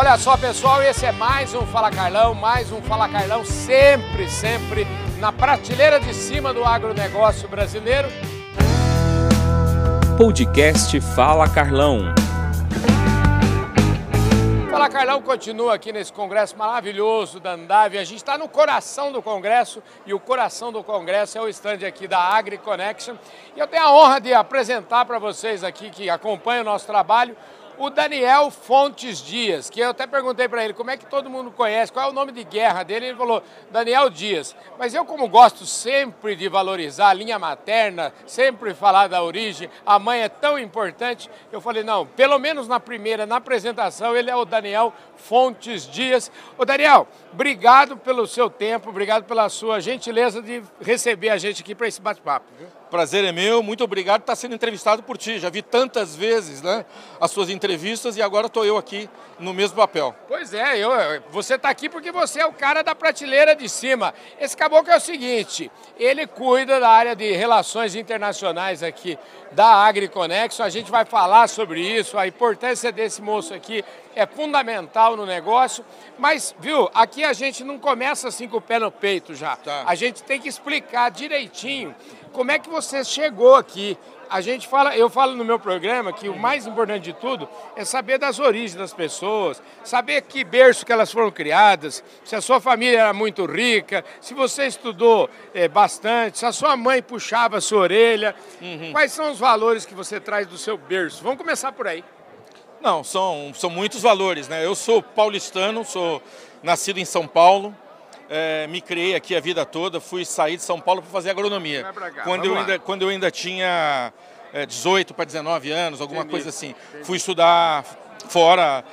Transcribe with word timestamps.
Olha 0.00 0.16
só, 0.16 0.34
pessoal, 0.34 0.82
esse 0.82 1.04
é 1.04 1.12
mais 1.12 1.52
um 1.52 1.66
Fala 1.66 1.90
Carlão, 1.90 2.32
mais 2.32 2.72
um 2.72 2.80
Fala 2.80 3.06
Carlão, 3.06 3.44
sempre, 3.44 4.30
sempre 4.30 4.86
na 5.18 5.30
prateleira 5.30 6.00
de 6.00 6.14
cima 6.14 6.54
do 6.54 6.64
agronegócio 6.64 7.46
brasileiro. 7.46 8.08
Podcast 10.16 10.98
Fala 11.14 11.46
Carlão. 11.50 12.14
Fala 14.70 14.88
Carlão 14.88 15.20
continua 15.20 15.74
aqui 15.74 15.92
nesse 15.92 16.10
congresso 16.10 16.56
maravilhoso 16.56 17.38
da 17.38 17.52
Andave. 17.52 17.98
A 17.98 18.04
gente 18.04 18.16
está 18.16 18.38
no 18.38 18.48
coração 18.48 19.12
do 19.12 19.20
congresso 19.20 19.82
e 20.06 20.14
o 20.14 20.18
coração 20.18 20.72
do 20.72 20.82
congresso 20.82 21.36
é 21.36 21.42
o 21.42 21.48
stand 21.50 21.86
aqui 21.86 22.08
da 22.08 22.18
Agri 22.18 22.56
Connection. 22.56 23.16
E 23.54 23.60
eu 23.60 23.66
tenho 23.66 23.82
a 23.82 23.92
honra 23.92 24.18
de 24.18 24.32
apresentar 24.32 25.04
para 25.04 25.18
vocês 25.18 25.62
aqui 25.62 25.90
que 25.90 26.08
acompanham 26.08 26.62
o 26.62 26.64
nosso 26.64 26.86
trabalho 26.86 27.36
o 27.80 27.88
Daniel 27.88 28.50
Fontes 28.50 29.22
Dias, 29.22 29.70
que 29.70 29.80
eu 29.80 29.88
até 29.88 30.06
perguntei 30.06 30.46
para 30.46 30.62
ele 30.62 30.74
como 30.74 30.90
é 30.90 30.98
que 30.98 31.06
todo 31.06 31.30
mundo 31.30 31.50
conhece, 31.50 31.90
qual 31.90 32.08
é 32.08 32.10
o 32.10 32.12
nome 32.12 32.30
de 32.30 32.44
guerra 32.44 32.82
dele, 32.82 33.06
ele 33.06 33.16
falou 33.16 33.42
Daniel 33.70 34.10
Dias. 34.10 34.54
Mas 34.78 34.92
eu, 34.92 35.02
como 35.06 35.26
gosto 35.26 35.64
sempre 35.64 36.36
de 36.36 36.46
valorizar 36.46 37.08
a 37.08 37.14
linha 37.14 37.38
materna, 37.38 38.12
sempre 38.26 38.74
falar 38.74 39.08
da 39.08 39.22
origem, 39.22 39.70
a 39.86 39.98
mãe 39.98 40.20
é 40.20 40.28
tão 40.28 40.58
importante, 40.58 41.30
eu 41.50 41.58
falei, 41.58 41.82
não, 41.82 42.06
pelo 42.06 42.38
menos 42.38 42.68
na 42.68 42.78
primeira, 42.78 43.24
na 43.24 43.36
apresentação, 43.36 44.14
ele 44.14 44.30
é 44.30 44.36
o 44.36 44.44
Daniel 44.44 44.92
Fontes 45.16 45.88
Dias. 45.88 46.30
Ô 46.58 46.66
Daniel, 46.66 47.08
obrigado 47.32 47.96
pelo 47.96 48.26
seu 48.26 48.50
tempo, 48.50 48.90
obrigado 48.90 49.24
pela 49.24 49.48
sua 49.48 49.80
gentileza 49.80 50.42
de 50.42 50.62
receber 50.82 51.30
a 51.30 51.38
gente 51.38 51.62
aqui 51.62 51.74
para 51.74 51.88
esse 51.88 52.00
bate-papo. 52.00 52.44
Prazer 52.90 53.24
é 53.24 53.30
meu, 53.30 53.62
muito 53.62 53.84
obrigado 53.84 54.22
por 54.22 54.24
estar 54.24 54.34
sendo 54.34 54.56
entrevistado 54.56 55.00
por 55.00 55.16
ti. 55.16 55.38
Já 55.38 55.48
vi 55.48 55.62
tantas 55.62 56.16
vezes 56.16 56.60
né, 56.60 56.84
as 57.20 57.30
suas 57.30 57.48
entrevistas 57.48 58.16
e 58.16 58.22
agora 58.22 58.48
estou 58.48 58.64
eu 58.64 58.76
aqui 58.76 59.08
no 59.38 59.54
mesmo 59.54 59.76
papel. 59.76 60.12
Pois 60.26 60.52
é, 60.52 60.76
eu, 60.76 60.90
você 61.30 61.54
está 61.54 61.70
aqui 61.70 61.88
porque 61.88 62.10
você 62.10 62.40
é 62.40 62.46
o 62.46 62.52
cara 62.52 62.82
da 62.82 62.92
prateleira 62.92 63.54
de 63.54 63.68
cima. 63.68 64.12
Esse 64.40 64.56
caboclo 64.56 64.92
é 64.92 64.96
o 64.96 65.00
seguinte, 65.00 65.70
ele 65.96 66.26
cuida 66.26 66.80
da 66.80 66.88
área 66.88 67.14
de 67.14 67.30
relações 67.30 67.94
internacionais 67.94 68.82
aqui 68.82 69.16
da 69.52 69.66
AgriConexo. 69.66 70.60
A 70.60 70.68
gente 70.68 70.90
vai 70.90 71.04
falar 71.04 71.48
sobre 71.48 71.80
isso, 71.80 72.18
a 72.18 72.26
importância 72.26 72.90
desse 72.90 73.22
moço 73.22 73.54
aqui 73.54 73.84
é 74.16 74.26
fundamental 74.26 75.16
no 75.16 75.24
negócio. 75.24 75.84
Mas, 76.18 76.54
viu, 76.58 76.90
aqui 76.92 77.24
a 77.24 77.32
gente 77.32 77.62
não 77.62 77.78
começa 77.78 78.28
assim 78.28 78.48
com 78.48 78.56
o 78.56 78.60
pé 78.60 78.78
no 78.78 78.90
peito 78.90 79.34
já. 79.34 79.56
Tá. 79.56 79.84
A 79.86 79.94
gente 79.94 80.22
tem 80.22 80.40
que 80.40 80.48
explicar 80.48 81.10
direitinho 81.10 81.94
como 82.32 82.50
é 82.50 82.58
que 82.58 82.68
você 82.68 83.04
chegou 83.04 83.54
aqui? 83.54 83.96
A 84.28 84.40
gente 84.40 84.68
fala, 84.68 84.96
eu 84.96 85.10
falo 85.10 85.34
no 85.34 85.44
meu 85.44 85.58
programa 85.58 86.12
que 86.12 86.28
o 86.28 86.38
mais 86.38 86.64
importante 86.64 87.02
de 87.02 87.12
tudo 87.12 87.48
é 87.74 87.84
saber 87.84 88.16
das 88.16 88.38
origens 88.38 88.76
das 88.76 88.94
pessoas, 88.94 89.60
saber 89.82 90.22
que 90.22 90.44
berço 90.44 90.86
que 90.86 90.92
elas 90.92 91.10
foram 91.10 91.32
criadas, 91.32 92.04
se 92.24 92.36
a 92.36 92.40
sua 92.40 92.60
família 92.60 93.00
era 93.00 93.12
muito 93.12 93.44
rica, 93.44 94.04
se 94.20 94.32
você 94.32 94.66
estudou 94.66 95.28
é, 95.52 95.66
bastante, 95.66 96.38
se 96.38 96.46
a 96.46 96.52
sua 96.52 96.76
mãe 96.76 97.02
puxava 97.02 97.56
a 97.56 97.60
sua 97.60 97.80
orelha, 97.80 98.34
uhum. 98.62 98.92
quais 98.92 99.12
são 99.12 99.32
os 99.32 99.38
valores 99.38 99.84
que 99.84 99.94
você 99.94 100.20
traz 100.20 100.46
do 100.46 100.56
seu 100.56 100.78
berço? 100.78 101.24
Vamos 101.24 101.38
começar 101.38 101.72
por 101.72 101.88
aí. 101.88 102.04
Não, 102.80 103.02
são, 103.02 103.52
são 103.52 103.68
muitos 103.68 104.00
valores, 104.00 104.48
né? 104.48 104.64
Eu 104.64 104.76
sou 104.76 105.02
paulistano, 105.02 105.84
sou 105.84 106.22
nascido 106.62 106.98
em 106.98 107.04
São 107.04 107.26
Paulo, 107.26 107.76
é, 108.30 108.68
me 108.68 108.80
criei 108.80 109.16
aqui 109.16 109.34
a 109.34 109.40
vida 109.40 109.66
toda, 109.66 110.00
fui 110.00 110.24
sair 110.24 110.56
de 110.56 110.62
São 110.62 110.80
Paulo 110.80 111.02
para 111.02 111.10
fazer 111.10 111.30
agronomia. 111.30 111.82
Cá, 111.82 112.22
quando, 112.22 112.44
eu 112.44 112.56
ainda, 112.56 112.78
quando 112.78 113.02
eu 113.02 113.08
ainda 113.08 113.28
tinha 113.28 114.12
é, 114.52 114.64
18 114.64 115.12
para 115.12 115.24
19 115.24 115.72
anos, 115.72 116.00
alguma 116.00 116.20
Entendi. 116.20 116.30
coisa 116.30 116.48
assim. 116.50 116.74
Entendi. 116.90 117.04
Fui 117.04 117.16
estudar 117.16 117.84
fora, 118.28 118.84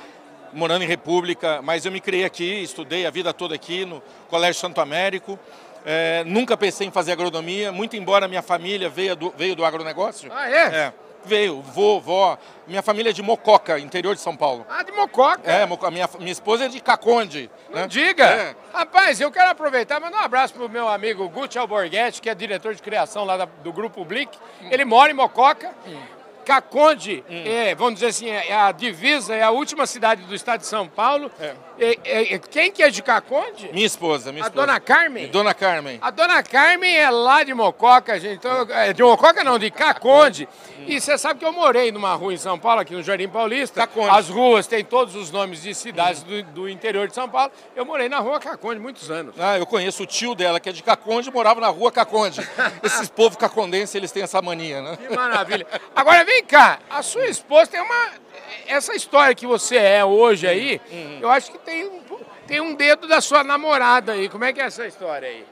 morando 0.52 0.82
em 0.82 0.88
República, 0.88 1.62
mas 1.62 1.86
eu 1.86 1.92
me 1.92 2.00
criei 2.00 2.24
aqui, 2.24 2.62
estudei 2.62 3.06
a 3.06 3.10
vida 3.10 3.32
toda 3.32 3.54
aqui 3.54 3.84
no 3.84 4.02
Colégio 4.28 4.60
Santo 4.60 4.80
Américo. 4.80 5.38
É, 5.86 6.24
nunca 6.26 6.56
pensei 6.56 6.88
em 6.88 6.90
fazer 6.90 7.12
agronomia, 7.12 7.70
muito 7.70 7.96
embora 7.96 8.26
minha 8.26 8.42
família 8.42 8.88
veio 8.88 9.14
do, 9.14 9.32
veio 9.38 9.54
do 9.54 9.64
agronegócio. 9.64 10.32
Ah, 10.34 10.50
é? 10.50 10.64
É 10.76 10.92
veio, 11.28 11.62
vô, 11.62 12.00
vó. 12.00 12.36
Minha 12.66 12.82
família 12.82 13.10
é 13.10 13.12
de 13.12 13.22
Mococa, 13.22 13.78
interior 13.78 14.14
de 14.14 14.20
São 14.20 14.36
Paulo. 14.36 14.66
Ah, 14.68 14.82
de 14.82 14.90
Mococa? 14.90 15.48
É, 15.48 15.64
minha, 15.90 16.08
minha 16.18 16.32
esposa 16.32 16.64
é 16.64 16.68
de 16.68 16.80
Caconde. 16.80 17.50
Não 17.70 17.82
né? 17.82 17.86
diga! 17.86 18.24
É. 18.24 18.56
Rapaz, 18.72 19.20
eu 19.20 19.30
quero 19.30 19.50
aproveitar 19.50 20.00
mandar 20.00 20.18
um 20.18 20.24
abraço 20.24 20.54
pro 20.54 20.68
meu 20.68 20.88
amigo 20.88 21.28
Gucci 21.28 21.58
Alborguete, 21.58 22.20
que 22.20 22.28
é 22.28 22.34
diretor 22.34 22.74
de 22.74 22.82
criação 22.82 23.24
lá 23.24 23.36
da, 23.36 23.44
do 23.44 23.72
Grupo 23.72 24.04
Blick. 24.04 24.36
Hum. 24.62 24.68
Ele 24.70 24.84
mora 24.84 25.10
em 25.10 25.14
Mococa. 25.14 25.72
Hum. 25.86 26.00
Caconde, 26.44 27.22
hum. 27.28 27.44
é, 27.46 27.74
vamos 27.74 27.94
dizer 27.94 28.06
assim, 28.06 28.30
é 28.30 28.54
a 28.54 28.72
divisa, 28.72 29.34
é 29.34 29.42
a 29.42 29.50
última 29.50 29.86
cidade 29.86 30.22
do 30.22 30.34
estado 30.34 30.60
de 30.60 30.66
São 30.66 30.88
Paulo. 30.88 31.30
É. 31.38 31.54
É, 31.78 31.98
é, 32.04 32.34
é 32.34 32.38
quem 32.38 32.72
que 32.72 32.82
é 32.82 32.90
de 32.90 33.02
Caconde? 33.02 33.70
Minha 33.72 33.86
esposa, 33.86 34.32
minha 34.32 34.44
a 34.44 34.48
esposa. 34.48 34.66
dona 34.66 34.80
Carmen? 34.80 35.28
Dona 35.28 35.54
Carmen. 35.54 35.98
A 36.00 36.10
dona 36.10 36.42
Carmen 36.42 36.96
é 36.96 37.08
lá 37.10 37.44
de 37.44 37.54
Mococa, 37.54 38.18
gente. 38.18 38.36
Então, 38.36 38.66
é, 38.70 38.92
de 38.92 39.02
Mococa 39.02 39.44
não, 39.44 39.58
de 39.58 39.70
Caconde. 39.70 40.48
E 40.86 41.00
você 41.00 41.18
sabe 41.18 41.40
que 41.40 41.44
eu 41.44 41.52
morei 41.52 41.92
numa 41.92 42.14
rua 42.14 42.32
em 42.32 42.36
São 42.36 42.58
Paulo, 42.58 42.80
aqui 42.80 42.94
no 42.94 43.02
Jardim 43.02 43.28
Paulista. 43.28 43.80
Caconde. 43.86 44.10
As 44.10 44.28
ruas 44.28 44.66
têm 44.66 44.84
todos 44.84 45.14
os 45.14 45.30
nomes 45.30 45.62
de 45.62 45.74
cidades 45.74 46.22
do, 46.22 46.42
do, 46.44 46.68
interior 46.68 47.06
de 47.06 47.14
São 47.14 47.28
Paulo. 47.28 47.52
Eu 47.76 47.84
morei 47.84 48.08
na 48.08 48.18
rua 48.18 48.40
Caconde 48.40 48.80
muitos 48.80 49.10
anos. 49.10 49.34
Ah, 49.38 49.58
eu 49.58 49.66
conheço 49.66 50.02
o 50.02 50.06
tio 50.06 50.34
dela, 50.34 50.58
que 50.58 50.68
é 50.68 50.72
de 50.72 50.82
Caconde, 50.82 51.30
morava 51.30 51.60
na 51.60 51.68
rua 51.68 51.92
Caconde. 51.92 52.40
Esses 52.82 53.08
povos 53.08 53.36
cacondenses, 53.36 53.94
eles 53.94 54.10
têm 54.10 54.22
essa 54.22 54.40
mania, 54.40 54.82
né? 54.82 54.96
Que 54.96 55.14
maravilha. 55.14 55.66
Agora 55.94 56.24
vem 56.24 56.44
cá, 56.44 56.78
a 56.88 57.02
sua 57.02 57.26
esposa 57.26 57.70
tem 57.70 57.80
uma. 57.80 58.27
Essa 58.66 58.94
história 58.94 59.34
que 59.34 59.46
você 59.46 59.76
é 59.76 60.04
hoje 60.04 60.46
aí, 60.46 60.80
uhum. 60.90 61.18
eu 61.22 61.30
acho 61.30 61.50
que 61.50 61.58
tem, 61.58 61.90
tem 62.46 62.60
um 62.60 62.74
dedo 62.74 63.06
da 63.06 63.20
sua 63.20 63.44
namorada 63.44 64.12
aí. 64.12 64.28
Como 64.28 64.44
é 64.44 64.52
que 64.52 64.60
é 64.60 64.64
essa 64.64 64.86
história 64.86 65.28
aí? 65.28 65.44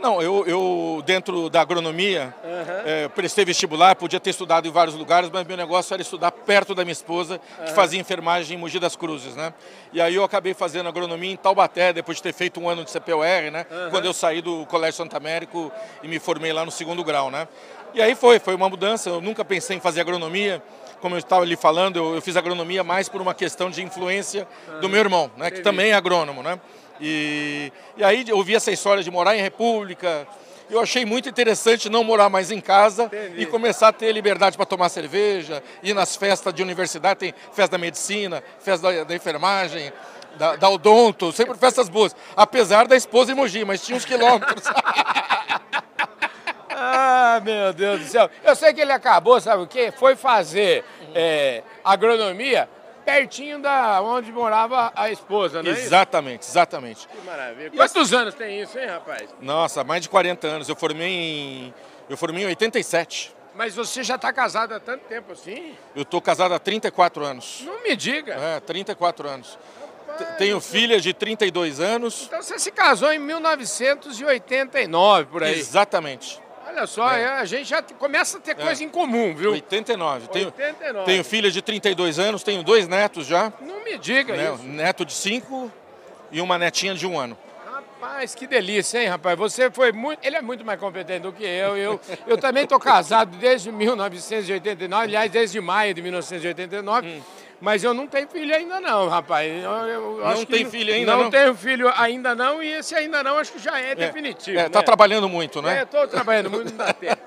Não, 0.00 0.20
eu, 0.20 0.44
eu 0.46 1.02
dentro 1.06 1.48
da 1.48 1.60
agronomia, 1.60 2.34
uhum. 2.44 2.82
é, 2.84 3.08
prestei 3.08 3.44
vestibular, 3.44 3.94
podia 3.96 4.20
ter 4.20 4.30
estudado 4.30 4.66
em 4.68 4.70
vários 4.70 4.94
lugares, 4.94 5.30
mas 5.32 5.46
meu 5.46 5.56
negócio 5.56 5.94
era 5.94 6.02
estudar 6.02 6.30
perto 6.30 6.74
da 6.74 6.84
minha 6.84 6.92
esposa, 6.92 7.38
que 7.38 7.70
uhum. 7.70 7.74
fazia 7.74 8.00
enfermagem 8.00 8.56
em 8.56 8.60
Mogi 8.60 8.78
das 8.78 8.96
Cruzes, 8.96 9.34
né? 9.36 9.54
E 9.92 10.00
aí 10.00 10.14
eu 10.14 10.24
acabei 10.24 10.52
fazendo 10.52 10.88
agronomia 10.88 11.30
em 11.30 11.36
Taubaté, 11.36 11.92
depois 11.92 12.18
de 12.18 12.22
ter 12.22 12.34
feito 12.34 12.60
um 12.60 12.68
ano 12.68 12.84
de 12.84 12.90
CPOR, 12.90 13.50
né? 13.50 13.66
Uhum. 13.70 13.90
Quando 13.90 14.04
eu 14.04 14.12
saí 14.12 14.42
do 14.42 14.66
Colégio 14.66 14.98
Santo 14.98 15.16
Américo 15.16 15.72
e 16.02 16.08
me 16.08 16.18
formei 16.18 16.52
lá 16.52 16.64
no 16.64 16.70
segundo 16.70 17.02
grau, 17.02 17.30
né? 17.30 17.48
E 17.94 18.02
aí 18.02 18.14
foi, 18.14 18.40
foi 18.40 18.54
uma 18.56 18.68
mudança, 18.68 19.08
eu 19.08 19.20
nunca 19.20 19.44
pensei 19.44 19.76
em 19.76 19.80
fazer 19.80 20.00
agronomia, 20.00 20.60
como 21.04 21.16
eu 21.16 21.18
estava 21.18 21.42
ali 21.42 21.54
falando, 21.54 21.98
eu, 21.98 22.14
eu 22.14 22.22
fiz 22.22 22.34
agronomia 22.34 22.82
mais 22.82 23.10
por 23.10 23.20
uma 23.20 23.34
questão 23.34 23.68
de 23.68 23.82
influência 23.82 24.48
do 24.80 24.88
meu 24.88 25.00
irmão, 25.00 25.30
né? 25.36 25.50
Que 25.50 25.60
também 25.60 25.90
é 25.90 25.92
agrônomo, 25.92 26.42
né? 26.42 26.58
E, 26.98 27.70
e 27.94 28.02
aí 28.02 28.24
eu 28.26 28.42
vi 28.42 28.54
essa 28.54 28.72
história 28.72 29.02
de 29.02 29.10
morar 29.10 29.36
em 29.36 29.42
república. 29.42 30.26
Eu 30.70 30.80
achei 30.80 31.04
muito 31.04 31.28
interessante 31.28 31.90
não 31.90 32.02
morar 32.02 32.30
mais 32.30 32.50
em 32.50 32.58
casa 32.58 33.04
Entendi. 33.04 33.42
e 33.42 33.44
começar 33.44 33.88
a 33.88 33.92
ter 33.92 34.10
liberdade 34.12 34.56
para 34.56 34.64
tomar 34.64 34.88
cerveja, 34.88 35.62
ir 35.82 35.92
nas 35.92 36.16
festas 36.16 36.54
de 36.54 36.62
universidade, 36.62 37.20
tem 37.20 37.34
festa 37.52 37.72
da 37.72 37.78
medicina, 37.78 38.42
festa 38.60 38.90
da, 38.90 39.04
da 39.04 39.14
enfermagem, 39.14 39.92
da, 40.38 40.56
da, 40.56 40.70
odonto, 40.70 41.32
sempre 41.32 41.54
festas 41.58 41.90
boas. 41.90 42.16
Apesar 42.34 42.86
da 42.86 42.96
esposa 42.96 43.30
em 43.30 43.34
Mogi, 43.34 43.62
mas 43.62 43.84
tinha 43.84 43.98
uns 43.98 44.06
quilômetros. 44.06 44.64
ah, 46.70 47.40
meu 47.44 47.74
Deus 47.74 48.00
do 48.00 48.06
céu. 48.06 48.30
Eu 48.42 48.56
sei 48.56 48.72
que 48.72 48.80
ele 48.80 48.92
acabou, 48.92 49.38
sabe 49.38 49.62
o 49.62 49.66
quê? 49.66 49.92
Foi 49.94 50.16
fazer 50.16 50.82
é, 51.14 51.62
agronomia 51.84 52.68
pertinho 53.04 53.60
da 53.60 54.00
onde 54.02 54.32
morava 54.32 54.92
a 54.96 55.10
esposa, 55.10 55.62
né? 55.62 55.70
Exatamente, 55.70 56.48
exatamente. 56.48 57.06
Que 57.06 57.18
maravilha. 57.24 57.70
Quantos 57.70 58.10
e 58.10 58.16
anos 58.16 58.34
tem 58.34 58.60
isso, 58.62 58.76
hein, 58.78 58.86
rapaz? 58.86 59.28
Nossa, 59.40 59.84
mais 59.84 60.02
de 60.02 60.08
40 60.08 60.46
anos. 60.46 60.66
Eu 60.68 60.76
formei 60.76 61.08
em, 61.08 61.74
eu 62.08 62.16
formei 62.16 62.44
em 62.44 62.46
87. 62.46 63.34
Mas 63.54 63.74
você 63.74 64.02
já 64.02 64.14
está 64.16 64.32
casado 64.32 64.74
há 64.74 64.80
tanto 64.80 65.04
tempo 65.04 65.32
assim? 65.32 65.76
Eu 65.94 66.02
estou 66.02 66.20
casado 66.20 66.54
há 66.54 66.58
34 66.58 67.24
anos. 67.24 67.62
Não 67.64 67.84
me 67.84 67.94
diga. 67.94 68.34
É, 68.34 68.58
34 68.60 69.28
anos. 69.28 69.56
Rapaz, 70.08 70.36
Tenho 70.38 70.60
filha 70.60 71.00
de 71.00 71.14
32 71.14 71.78
anos. 71.78 72.24
Então 72.26 72.42
você 72.42 72.58
se 72.58 72.72
casou 72.72 73.12
em 73.12 73.18
1989, 73.18 75.26
por 75.26 75.44
aí. 75.44 75.58
Exatamente. 75.58 76.42
Olha 76.74 76.88
só, 76.88 77.12
é. 77.12 77.26
a 77.26 77.44
gente 77.44 77.68
já 77.68 77.80
começa 77.80 78.38
a 78.38 78.40
ter 78.40 78.50
é. 78.50 78.54
coisa 78.54 78.82
em 78.82 78.88
comum, 78.88 79.32
viu? 79.32 79.52
89. 79.52 80.28
Tenho, 80.28 80.46
89. 80.46 81.06
Tenho 81.06 81.24
filha 81.24 81.50
de 81.50 81.62
32 81.62 82.18
anos, 82.18 82.42
tenho 82.42 82.64
dois 82.64 82.88
netos 82.88 83.26
já. 83.26 83.52
Não 83.60 83.84
me 83.84 83.96
diga 83.96 84.34
né? 84.34 84.52
isso. 84.52 84.64
Neto 84.64 85.04
de 85.04 85.12
5 85.12 85.70
e 86.32 86.40
uma 86.40 86.58
netinha 86.58 86.94
de 86.94 87.06
um 87.06 87.16
ano. 87.16 87.38
Rapaz, 87.72 88.34
que 88.34 88.46
delícia, 88.46 89.00
hein, 89.00 89.08
rapaz? 89.08 89.38
Você 89.38 89.70
foi 89.70 89.92
muito. 89.92 90.24
Ele 90.26 90.36
é 90.36 90.42
muito 90.42 90.64
mais 90.64 90.80
competente 90.80 91.20
do 91.20 91.32
que 91.32 91.44
eu. 91.44 91.76
Eu, 91.76 92.00
eu 92.26 92.36
também 92.36 92.64
estou 92.64 92.80
casado 92.80 93.36
desde 93.36 93.70
1989, 93.70 95.04
aliás, 95.04 95.30
desde 95.30 95.60
maio 95.60 95.94
de 95.94 96.02
1989. 96.02 97.08
Hum. 97.08 97.22
Mas 97.64 97.82
eu 97.82 97.94
não 97.94 98.06
tenho 98.06 98.28
filho 98.28 98.54
ainda 98.54 98.78
não, 98.78 99.08
rapaz. 99.08 99.50
Eu, 99.50 99.72
eu 99.72 100.18
não 100.18 100.44
tem 100.44 100.66
filho 100.66 100.92
ainda 100.92 101.12
não? 101.12 101.22
Não 101.22 101.30
tenho 101.30 101.54
filho 101.54 101.90
ainda 101.96 102.34
não 102.34 102.62
e 102.62 102.68
esse 102.68 102.94
ainda 102.94 103.22
não 103.22 103.38
acho 103.38 103.52
que 103.52 103.58
já 103.58 103.80
é, 103.80 103.92
é 103.92 103.94
definitivo. 103.94 104.58
É, 104.58 104.68
tá 104.68 104.80
né? 104.80 104.84
trabalhando 104.84 105.30
muito, 105.30 105.62
né? 105.62 105.78
É, 105.78 105.82
estou 105.84 106.06
trabalhando 106.06 106.50
muito, 106.50 106.68
não 106.68 106.76
dá 106.76 106.92
tempo. 106.92 107.22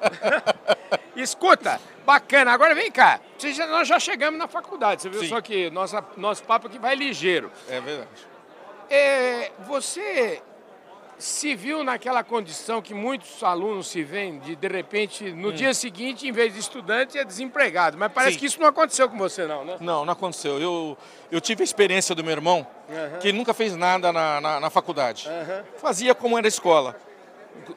Escuta, 1.17 1.81
bacana. 2.05 2.51
Agora 2.51 2.75
vem 2.75 2.91
cá. 2.91 3.19
Já, 3.39 3.65
nós 3.65 3.87
já 3.87 3.99
chegamos 3.99 4.37
na 4.37 4.47
faculdade, 4.47 5.01
você 5.01 5.09
viu 5.09 5.21
Sim. 5.21 5.29
só 5.29 5.41
que 5.41 5.71
nossa, 5.71 6.05
nosso 6.15 6.43
papo 6.43 6.67
aqui 6.67 6.77
vai 6.77 6.95
ligeiro. 6.95 7.51
É 7.67 7.81
verdade. 7.81 8.09
É, 8.91 9.51
você 9.65 10.39
se 11.17 11.55
viu 11.55 11.83
naquela 11.83 12.23
condição 12.23 12.81
que 12.81 12.93
muitos 12.93 13.43
alunos 13.43 13.87
se 13.87 14.03
veem, 14.03 14.39
de 14.39 14.55
de 14.55 14.67
repente, 14.67 15.31
no 15.31 15.49
hum. 15.49 15.51
dia 15.51 15.73
seguinte, 15.73 16.27
em 16.27 16.31
vez 16.31 16.53
de 16.53 16.59
estudante, 16.59 17.17
é 17.17 17.23
desempregado. 17.23 17.97
Mas 17.97 18.11
parece 18.11 18.33
Sim. 18.33 18.39
que 18.39 18.45
isso 18.45 18.59
não 18.59 18.67
aconteceu 18.67 19.09
com 19.09 19.17
você, 19.17 19.45
não, 19.45 19.65
né? 19.65 19.77
Não, 19.79 20.05
não 20.05 20.13
aconteceu. 20.13 20.59
Eu, 20.59 20.97
eu 21.31 21.41
tive 21.41 21.63
a 21.63 21.65
experiência 21.65 22.13
do 22.13 22.23
meu 22.23 22.33
irmão, 22.33 22.67
uhum. 22.87 23.19
que 23.19 23.31
nunca 23.31 23.53
fez 23.53 23.75
nada 23.75 24.13
na, 24.13 24.39
na, 24.39 24.59
na 24.59 24.69
faculdade. 24.69 25.27
Uhum. 25.27 25.63
Fazia 25.77 26.13
como 26.13 26.37
era 26.37 26.47
a 26.47 26.49
escola 26.49 26.95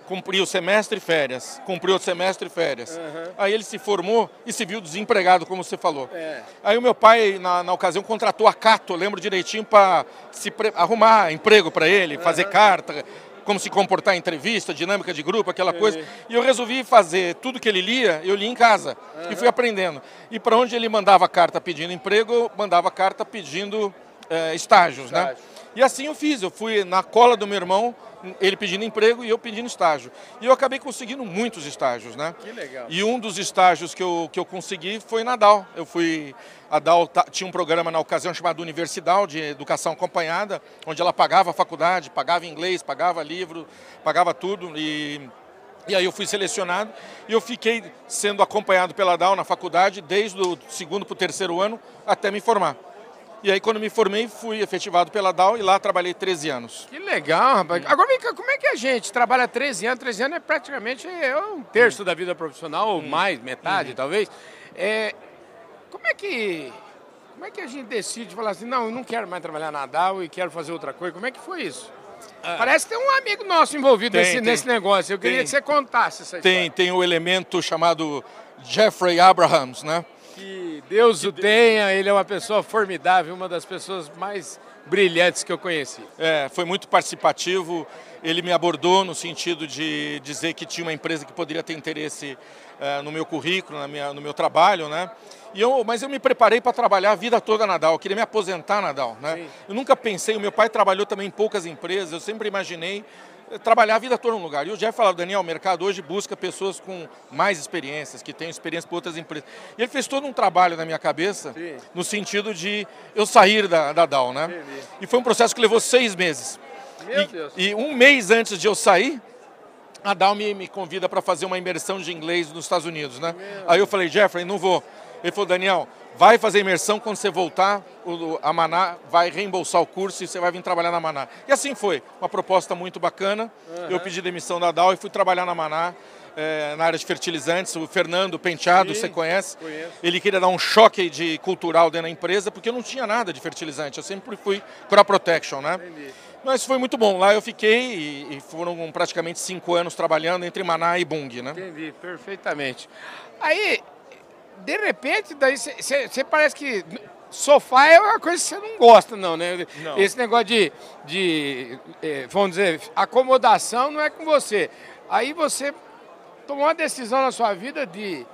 cumpriu 0.07 0.45
semestre 0.47 0.99
e 0.99 1.01
férias, 1.01 1.61
cumpriu 1.65 1.97
o 1.97 1.99
semestre 1.99 2.49
e 2.49 2.51
férias. 2.51 2.97
Uhum. 2.97 3.33
Aí 3.39 3.53
ele 3.53 3.65
se 3.65 3.79
formou 3.79 4.31
e 4.45 4.53
se 4.53 4.65
viu 4.65 4.81
desempregado, 4.81 5.47
como 5.47 5.65
você 5.65 5.77
falou. 5.77 6.09
É. 6.13 6.43
Aí 6.63 6.77
o 6.77 6.83
meu 6.83 6.95
pai, 6.95 7.39
na, 7.39 7.63
na, 7.63 7.73
ocasião, 7.73 8.03
contratou 8.03 8.47
a 8.47 8.55
Cato, 8.55 8.95
lembro 8.95 9.21
direitinho, 9.21 9.65
para 9.65 10.05
se 10.31 10.53
arrumar 10.75 11.33
emprego 11.33 11.71
para 11.71 11.89
ele, 11.89 12.19
fazer 12.19 12.45
carta, 12.45 13.05
como 13.45 13.59
se 13.59 13.71
comportar 13.71 14.15
em 14.15 14.19
entrevista, 14.19 14.73
dinâmica 14.75 15.13
de 15.13 15.23
grupo, 15.23 15.51
aquela 15.51 15.73
coisa. 15.73 16.01
E 16.29 16.35
eu 16.35 16.43
resolvi 16.43 16.85
fazer 16.85 17.35
tudo 17.37 17.61
que 17.61 17.69
ele 17.69 17.81
lia, 17.81 18.21
eu 18.25 18.35
li 18.35 18.47
em 18.47 18.55
casa 18.55 18.97
uhum. 19.15 19.33
e 19.33 19.37
fui 19.37 19.49
aprendendo. 19.49 20.01
E 20.31 20.39
para 20.39 20.57
onde 20.57 20.75
ele 20.75 20.89
mandava 20.89 21.29
carta 21.29 21.61
pedindo 21.61 21.93
emprego, 21.93 22.33
eu 22.33 22.51
mandava 22.57 22.91
carta 22.91 23.25
pedindo 23.25 23.93
é, 24.29 24.55
estágios, 24.55 25.11
né? 25.11 25.21
Estágio. 25.21 25.43
né? 25.43 25.60
E 25.75 25.83
assim 25.83 26.07
eu 26.07 26.15
fiz, 26.15 26.43
eu 26.43 26.51
fui 26.51 26.85
na 26.85 27.03
cola 27.03 27.37
do 27.37 27.47
meu 27.47 27.57
irmão, 27.57 27.95
ele 28.41 28.57
pedindo 28.57 28.85
emprego 28.85 29.25
e 29.25 29.29
eu 29.29 29.39
pedindo 29.39 29.67
estágio. 29.67 30.11
E 30.41 30.47
eu 30.47 30.53
acabei 30.53 30.79
conseguindo 30.79 31.25
muitos 31.25 31.65
estágios, 31.65 32.17
né? 32.17 32.35
Que 32.41 32.53
legal. 32.53 32.87
E 32.89 33.03
um 33.05 33.19
dos 33.19 33.39
estágios 33.39 33.95
que 33.95 34.03
eu, 34.03 34.29
que 34.33 34.39
eu 34.39 34.45
consegui 34.45 35.01
foi 35.01 35.25
na 35.25 35.37
DAO. 35.37 35.67
Eu 35.77 35.87
fui. 35.87 36.35
A 36.71 36.79
DAO 36.79 37.09
tinha 37.31 37.47
um 37.47 37.53
programa 37.53 37.91
na 37.91 37.99
ocasião 37.99 38.35
chamado 38.35 38.61
Universidade 38.61 39.33
de 39.33 39.43
Educação 39.43 39.93
Acompanhada, 39.93 40.61
onde 40.87 41.01
ela 41.01 41.13
pagava 41.13 41.51
a 41.51 41.53
faculdade, 41.53 42.11
pagava 42.11 42.47
inglês, 42.47 42.83
pagava 42.83 43.23
livro, 43.23 43.67
pagava 44.05 44.35
tudo. 44.35 44.73
E 44.77 45.21
e 45.89 45.95
aí 45.95 46.05
eu 46.05 46.13
fui 46.13 46.27
selecionado 46.27 46.93
e 47.29 47.33
eu 47.33 47.41
fiquei 47.41 47.83
sendo 48.07 48.43
acompanhado 48.43 48.95
pela 48.95 49.17
DAO 49.17 49.35
na 49.35 49.45
faculdade 49.45 50.01
desde 50.01 50.41
o 50.41 50.59
segundo 50.69 51.07
para 51.07 51.15
o 51.15 51.17
terceiro 51.17 51.61
ano 51.61 51.81
até 52.07 52.31
me 52.31 52.41
formar. 52.41 52.77
E 53.43 53.51
aí, 53.51 53.59
quando 53.59 53.81
me 53.81 53.89
formei, 53.89 54.29
fui 54.29 54.61
efetivado 54.61 55.11
pela 55.11 55.33
DAO 55.33 55.57
e 55.57 55.63
lá 55.63 55.79
trabalhei 55.79 56.13
13 56.13 56.51
anos. 56.51 56.87
Que 56.91 56.99
legal, 56.99 57.57
rapaz. 57.57 57.83
Agora, 57.87 58.07
vem 58.09 58.21
cá, 58.21 58.35
como 58.35 58.51
é 58.51 58.59
que 58.59 58.67
a 58.67 58.75
gente 58.75 59.11
trabalha 59.11 59.49
13 59.49 59.87
anos? 59.87 59.99
13 59.99 60.23
anos 60.25 60.37
é 60.37 60.41
praticamente 60.41 61.07
é 61.09 61.37
um 61.39 61.63
terço 61.63 62.03
hum. 62.03 62.05
da 62.05 62.13
vida 62.13 62.35
profissional, 62.35 62.89
ou 62.89 63.01
hum. 63.01 63.09
mais, 63.09 63.41
metade, 63.41 63.93
hum. 63.93 63.95
talvez. 63.95 64.31
É, 64.75 65.15
como 65.91 66.07
é 66.07 66.15
que... 66.15 66.73
Como 67.33 67.47
é 67.47 67.51
que 67.51 67.63
a 67.63 67.67
gente 67.67 67.87
decide 67.87 68.35
falar 68.35 68.51
assim, 68.51 68.67
não, 68.67 68.85
eu 68.85 68.91
não 68.91 69.03
quero 69.03 69.27
mais 69.27 69.41
trabalhar 69.41 69.73
na 69.73 69.87
DAO 69.87 70.23
e 70.23 70.29
quero 70.29 70.51
fazer 70.51 70.73
outra 70.73 70.93
coisa? 70.93 71.15
Como 71.15 71.25
é 71.25 71.31
que 71.31 71.41
foi 71.41 71.63
isso? 71.63 71.91
Ah. 72.43 72.57
Parece 72.59 72.87
que 72.87 72.95
tem 72.95 73.03
um 73.03 73.11
amigo 73.17 73.45
nosso 73.45 73.75
envolvido 73.79 74.13
tem, 74.13 74.21
nesse, 74.21 74.33
tem. 74.35 74.43
nesse 74.43 74.67
negócio. 74.67 75.15
Eu 75.15 75.19
queria 75.19 75.39
tem. 75.39 75.45
que 75.45 75.51
você 75.51 75.63
contasse 75.63 76.23
essa 76.23 76.37
história. 76.37 76.43
Tem, 76.43 76.71
tem 76.71 76.91
o 76.91 76.97
um 76.97 77.03
elemento 77.03 77.63
chamado 77.63 78.23
Jeffrey 78.63 79.19
Abrahams, 79.19 79.83
né? 79.83 80.05
Que 80.41 80.83
Deus 80.89 81.23
o 81.23 81.31
tenha, 81.31 81.93
ele 81.93 82.09
é 82.09 82.13
uma 82.13 82.25
pessoa 82.25 82.63
formidável, 82.63 83.35
uma 83.35 83.47
das 83.47 83.67
pessoas 83.67 84.11
mais 84.17 84.59
brilhantes 84.87 85.45
que 85.45 85.53
eu 85.53 85.59
conheci. 85.59 86.03
É, 86.19 86.49
foi 86.51 86.65
muito 86.65 86.89
participativo. 86.89 87.87
Ele 88.25 88.41
me 88.41 88.51
abordou 88.51 89.05
no 89.05 89.15
sentido 89.15 89.67
de 89.67 90.19
dizer 90.21 90.55
que 90.55 90.65
tinha 90.65 90.83
uma 90.83 90.95
empresa 90.95 91.27
que 91.27 91.33
poderia 91.35 91.63
ter 91.63 91.75
interesse 91.75 92.39
é, 92.81 93.03
no 93.03 93.13
meu 93.13 93.27
currículo, 93.27 93.79
na 93.79 93.87
minha, 93.87 94.15
no 94.15 94.21
meu 94.23 94.33
trabalho, 94.33 94.89
né? 94.89 95.11
E 95.53 95.61
eu, 95.61 95.85
mas 95.85 96.01
eu 96.03 96.09
me 96.09 96.19
preparei 96.19 96.59
para 96.59 96.73
trabalhar 96.73 97.11
a 97.11 97.15
vida 97.15 97.39
toda 97.39 97.67
na 97.67 97.77
DAO, 97.77 97.95
eu 97.95 97.99
queria 97.99 98.15
me 98.15 98.23
aposentar 98.23 98.81
na 98.81 98.93
DAO, 98.93 99.19
né? 99.21 99.47
Eu 99.69 99.75
nunca 99.75 99.95
pensei, 99.95 100.37
o 100.37 100.41
meu 100.41 100.53
pai 100.53 100.71
trabalhou 100.71 101.05
também 101.05 101.27
em 101.27 101.31
poucas 101.31 101.67
empresas, 101.67 102.13
eu 102.13 102.21
sempre 102.21 102.49
imaginei 102.49 103.05
trabalhar 103.59 103.97
a 103.97 103.99
vida 103.99 104.17
toda 104.17 104.37
num 104.37 104.43
lugar. 104.43 104.67
E 104.67 104.71
o 104.71 104.77
Jeff 104.77 104.97
falava, 104.97 105.17
Daniel, 105.17 105.41
o 105.41 105.45
mercado 105.45 105.85
hoje 105.85 106.01
busca 106.01 106.37
pessoas 106.37 106.79
com 106.79 107.09
mais 107.31 107.59
experiências, 107.59 108.23
que 108.23 108.33
tenham 108.33 108.51
experiência 108.51 108.89
por 108.89 108.97
outras 108.97 109.17
empresas. 109.17 109.49
E 109.77 109.83
ele 109.83 109.89
fez 109.89 110.07
todo 110.07 110.27
um 110.27 110.33
trabalho 110.33 110.77
na 110.77 110.85
minha 110.85 110.99
cabeça, 110.99 111.53
Sim. 111.53 111.77
no 111.95 112.05
sentido 112.05 112.55
de 112.55 112.87
eu 113.15 113.27
sair 113.27 113.67
da, 113.67 113.93
da 113.93 114.07
Dow, 114.07 114.33
né? 114.33 114.63
E 115.01 115.07
foi 115.07 115.19
um 115.19 115.23
processo 115.23 115.55
que 115.55 115.61
levou 115.61 115.81
seis 115.81 116.15
meses. 116.15 116.59
Meu 117.05 117.23
e, 117.23 117.27
Deus. 117.27 117.53
e 117.57 117.75
um 117.75 117.95
mês 117.95 118.31
antes 118.31 118.59
de 118.59 118.67
eu 118.67 118.75
sair, 118.75 119.21
a 120.03 120.15
Dow 120.15 120.35
me, 120.35 120.55
me 120.55 120.69
convida 120.69 121.09
para 121.09 121.21
fazer 121.21 121.47
uma 121.47 121.59
imersão 121.59 121.99
de 121.99 122.13
inglês 122.13 122.51
nos 122.53 122.65
Estados 122.65 122.87
Unidos, 122.87 123.19
né? 123.19 123.35
Meu 123.37 123.71
Aí 123.71 123.79
eu 123.79 123.87
falei, 123.87 124.09
Jeffrey, 124.09 124.45
não 124.45 124.59
vou. 124.59 124.83
Ele 125.23 125.33
falou, 125.33 125.47
Daniel, 125.47 125.89
vai 126.17 126.39
fazer 126.39 126.61
imersão, 126.61 126.99
quando 126.99 127.17
você 127.17 127.31
voltar, 127.31 127.83
a 128.43 128.53
Maná 128.53 128.97
vai 129.11 129.31
reembolsar 129.31 129.81
o 129.81 129.87
curso 129.87 130.25
e 130.25 130.27
você 130.27 130.39
vai 130.39 130.51
vir 130.51 130.63
trabalhar 130.63 130.91
na 130.91 131.01
Maná. 131.01 131.29
E 131.47 131.53
assim 131.53 131.75
foi, 131.75 132.03
uma 132.21 132.29
proposta 132.29 132.75
muito 132.75 133.01
bacana. 133.01 133.51
Uhum. 133.69 133.91
Eu 133.91 134.01
pedi 134.01 134.21
demissão 134.21 134.61
da 134.61 134.71
DAO 134.71 134.93
e 134.93 134.97
fui 134.97 135.11
trabalhar 135.11 135.47
na 135.47 135.55
Maná. 135.55 135.95
É, 136.37 136.77
na 136.77 136.85
área 136.85 136.99
de 136.99 137.05
fertilizantes, 137.05 137.75
o 137.75 137.89
Fernando 137.89 138.39
Penteado, 138.39 138.95
Sim, 138.95 139.01
você 139.01 139.09
conhece? 139.09 139.57
Conheço. 139.57 139.91
Ele 140.01 140.21
queria 140.21 140.39
dar 140.39 140.47
um 140.47 140.59
choque 140.59 141.11
de 141.11 141.39
cultural 141.39 141.91
dentro 141.91 142.05
da 142.05 142.11
empresa, 142.11 142.53
porque 142.53 142.69
eu 142.69 142.73
não 142.73 142.85
tinha 142.85 143.05
nada 143.05 143.33
de 143.33 143.41
fertilizante, 143.41 143.99
eu 143.99 144.05
sempre 144.05 144.37
fui 144.37 144.63
crop 144.89 145.09
protection, 145.09 145.61
né? 145.61 145.75
Entendi. 145.75 146.15
Mas 146.45 146.65
foi 146.65 146.79
muito 146.79 146.97
bom. 146.97 147.19
Lá 147.19 147.35
eu 147.35 147.43
fiquei 147.43 147.95
e, 147.95 148.37
e 148.37 148.41
foram 148.41 148.91
praticamente 148.93 149.39
cinco 149.39 149.75
anos 149.75 149.95
trabalhando 149.95 150.45
entre 150.45 150.63
Maná 150.63 150.99
e 150.99 151.05
Bung, 151.05 151.43
né? 151.43 151.51
Entendi, 151.51 151.93
perfeitamente. 152.01 152.89
Aí, 153.41 153.81
de 154.65 154.77
repente, 154.77 155.35
daí 155.35 155.57
você 155.57 156.25
parece 156.25 156.55
que 156.55 156.85
sofá 157.31 157.87
é 157.87 158.01
uma 158.01 158.19
coisa 158.19 158.43
que 158.43 158.49
você 158.49 158.59
não 158.59 158.79
gosta, 158.79 159.17
não, 159.17 159.37
né? 159.37 159.67
Não. 159.83 159.99
Esse 159.99 160.17
negócio 160.17 160.47
de, 160.47 160.73
de 161.05 161.79
é, 162.03 162.27
vamos 162.29 162.51
dizer, 162.51 162.81
acomodação 162.95 163.91
não 163.91 164.01
é 164.01 164.11
com 164.11 164.25
você. 164.25 164.71
Aí 165.09 165.33
você 165.33 165.73
tomou 166.47 166.65
uma 166.65 166.75
decisão 166.75 167.23
na 167.23 167.31
sua 167.31 167.55
vida 167.55 167.87
de 167.87 168.27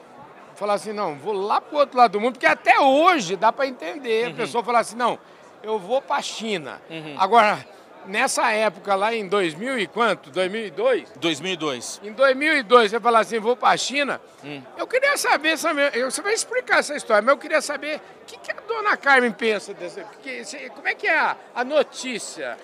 falar 0.54 0.74
assim, 0.74 0.92
não, 0.92 1.16
vou 1.16 1.34
lá 1.34 1.60
para 1.60 1.76
o 1.76 1.78
outro 1.80 1.98
lado 1.98 2.12
do 2.12 2.20
mundo, 2.20 2.34
porque 2.34 2.46
até 2.46 2.80
hoje 2.80 3.36
dá 3.36 3.52
para 3.52 3.66
entender. 3.66 4.26
Uhum. 4.26 4.32
A 4.32 4.36
pessoa 4.36 4.64
falar 4.64 4.80
assim, 4.80 4.96
não, 4.96 5.18
eu 5.62 5.78
vou 5.78 6.00
para 6.00 6.16
a 6.16 6.22
China. 6.22 6.80
Uhum. 6.88 7.14
Agora, 7.18 7.66
nessa 8.06 8.50
época 8.52 8.94
lá 8.94 9.14
em 9.14 9.26
2000 9.26 9.78
e 9.78 9.86
quanto? 9.86 10.30
2002? 10.30 11.12
2002. 11.16 12.00
Em 12.04 12.12
2002 12.12 12.90
você 12.90 13.00
falou 13.00 13.20
assim, 13.20 13.38
vou 13.38 13.56
para 13.56 13.70
a 13.70 13.76
China. 13.76 14.20
Hum. 14.44 14.62
Eu 14.76 14.86
queria 14.86 15.16
saber, 15.16 15.56
você 15.56 16.22
vai 16.22 16.32
explicar 16.32 16.78
essa 16.78 16.94
história, 16.94 17.22
mas 17.22 17.32
eu 17.32 17.38
queria 17.38 17.60
saber 17.60 18.00
o 18.22 18.24
que, 18.26 18.38
que 18.38 18.50
a 18.50 18.56
dona 18.66 18.96
Carmen 18.96 19.32
pensa 19.32 19.74
dessa, 19.74 20.02
como 20.74 20.88
é 20.88 20.94
que 20.94 21.06
é 21.06 21.18
a, 21.18 21.36
a 21.54 21.64
notícia? 21.64 22.56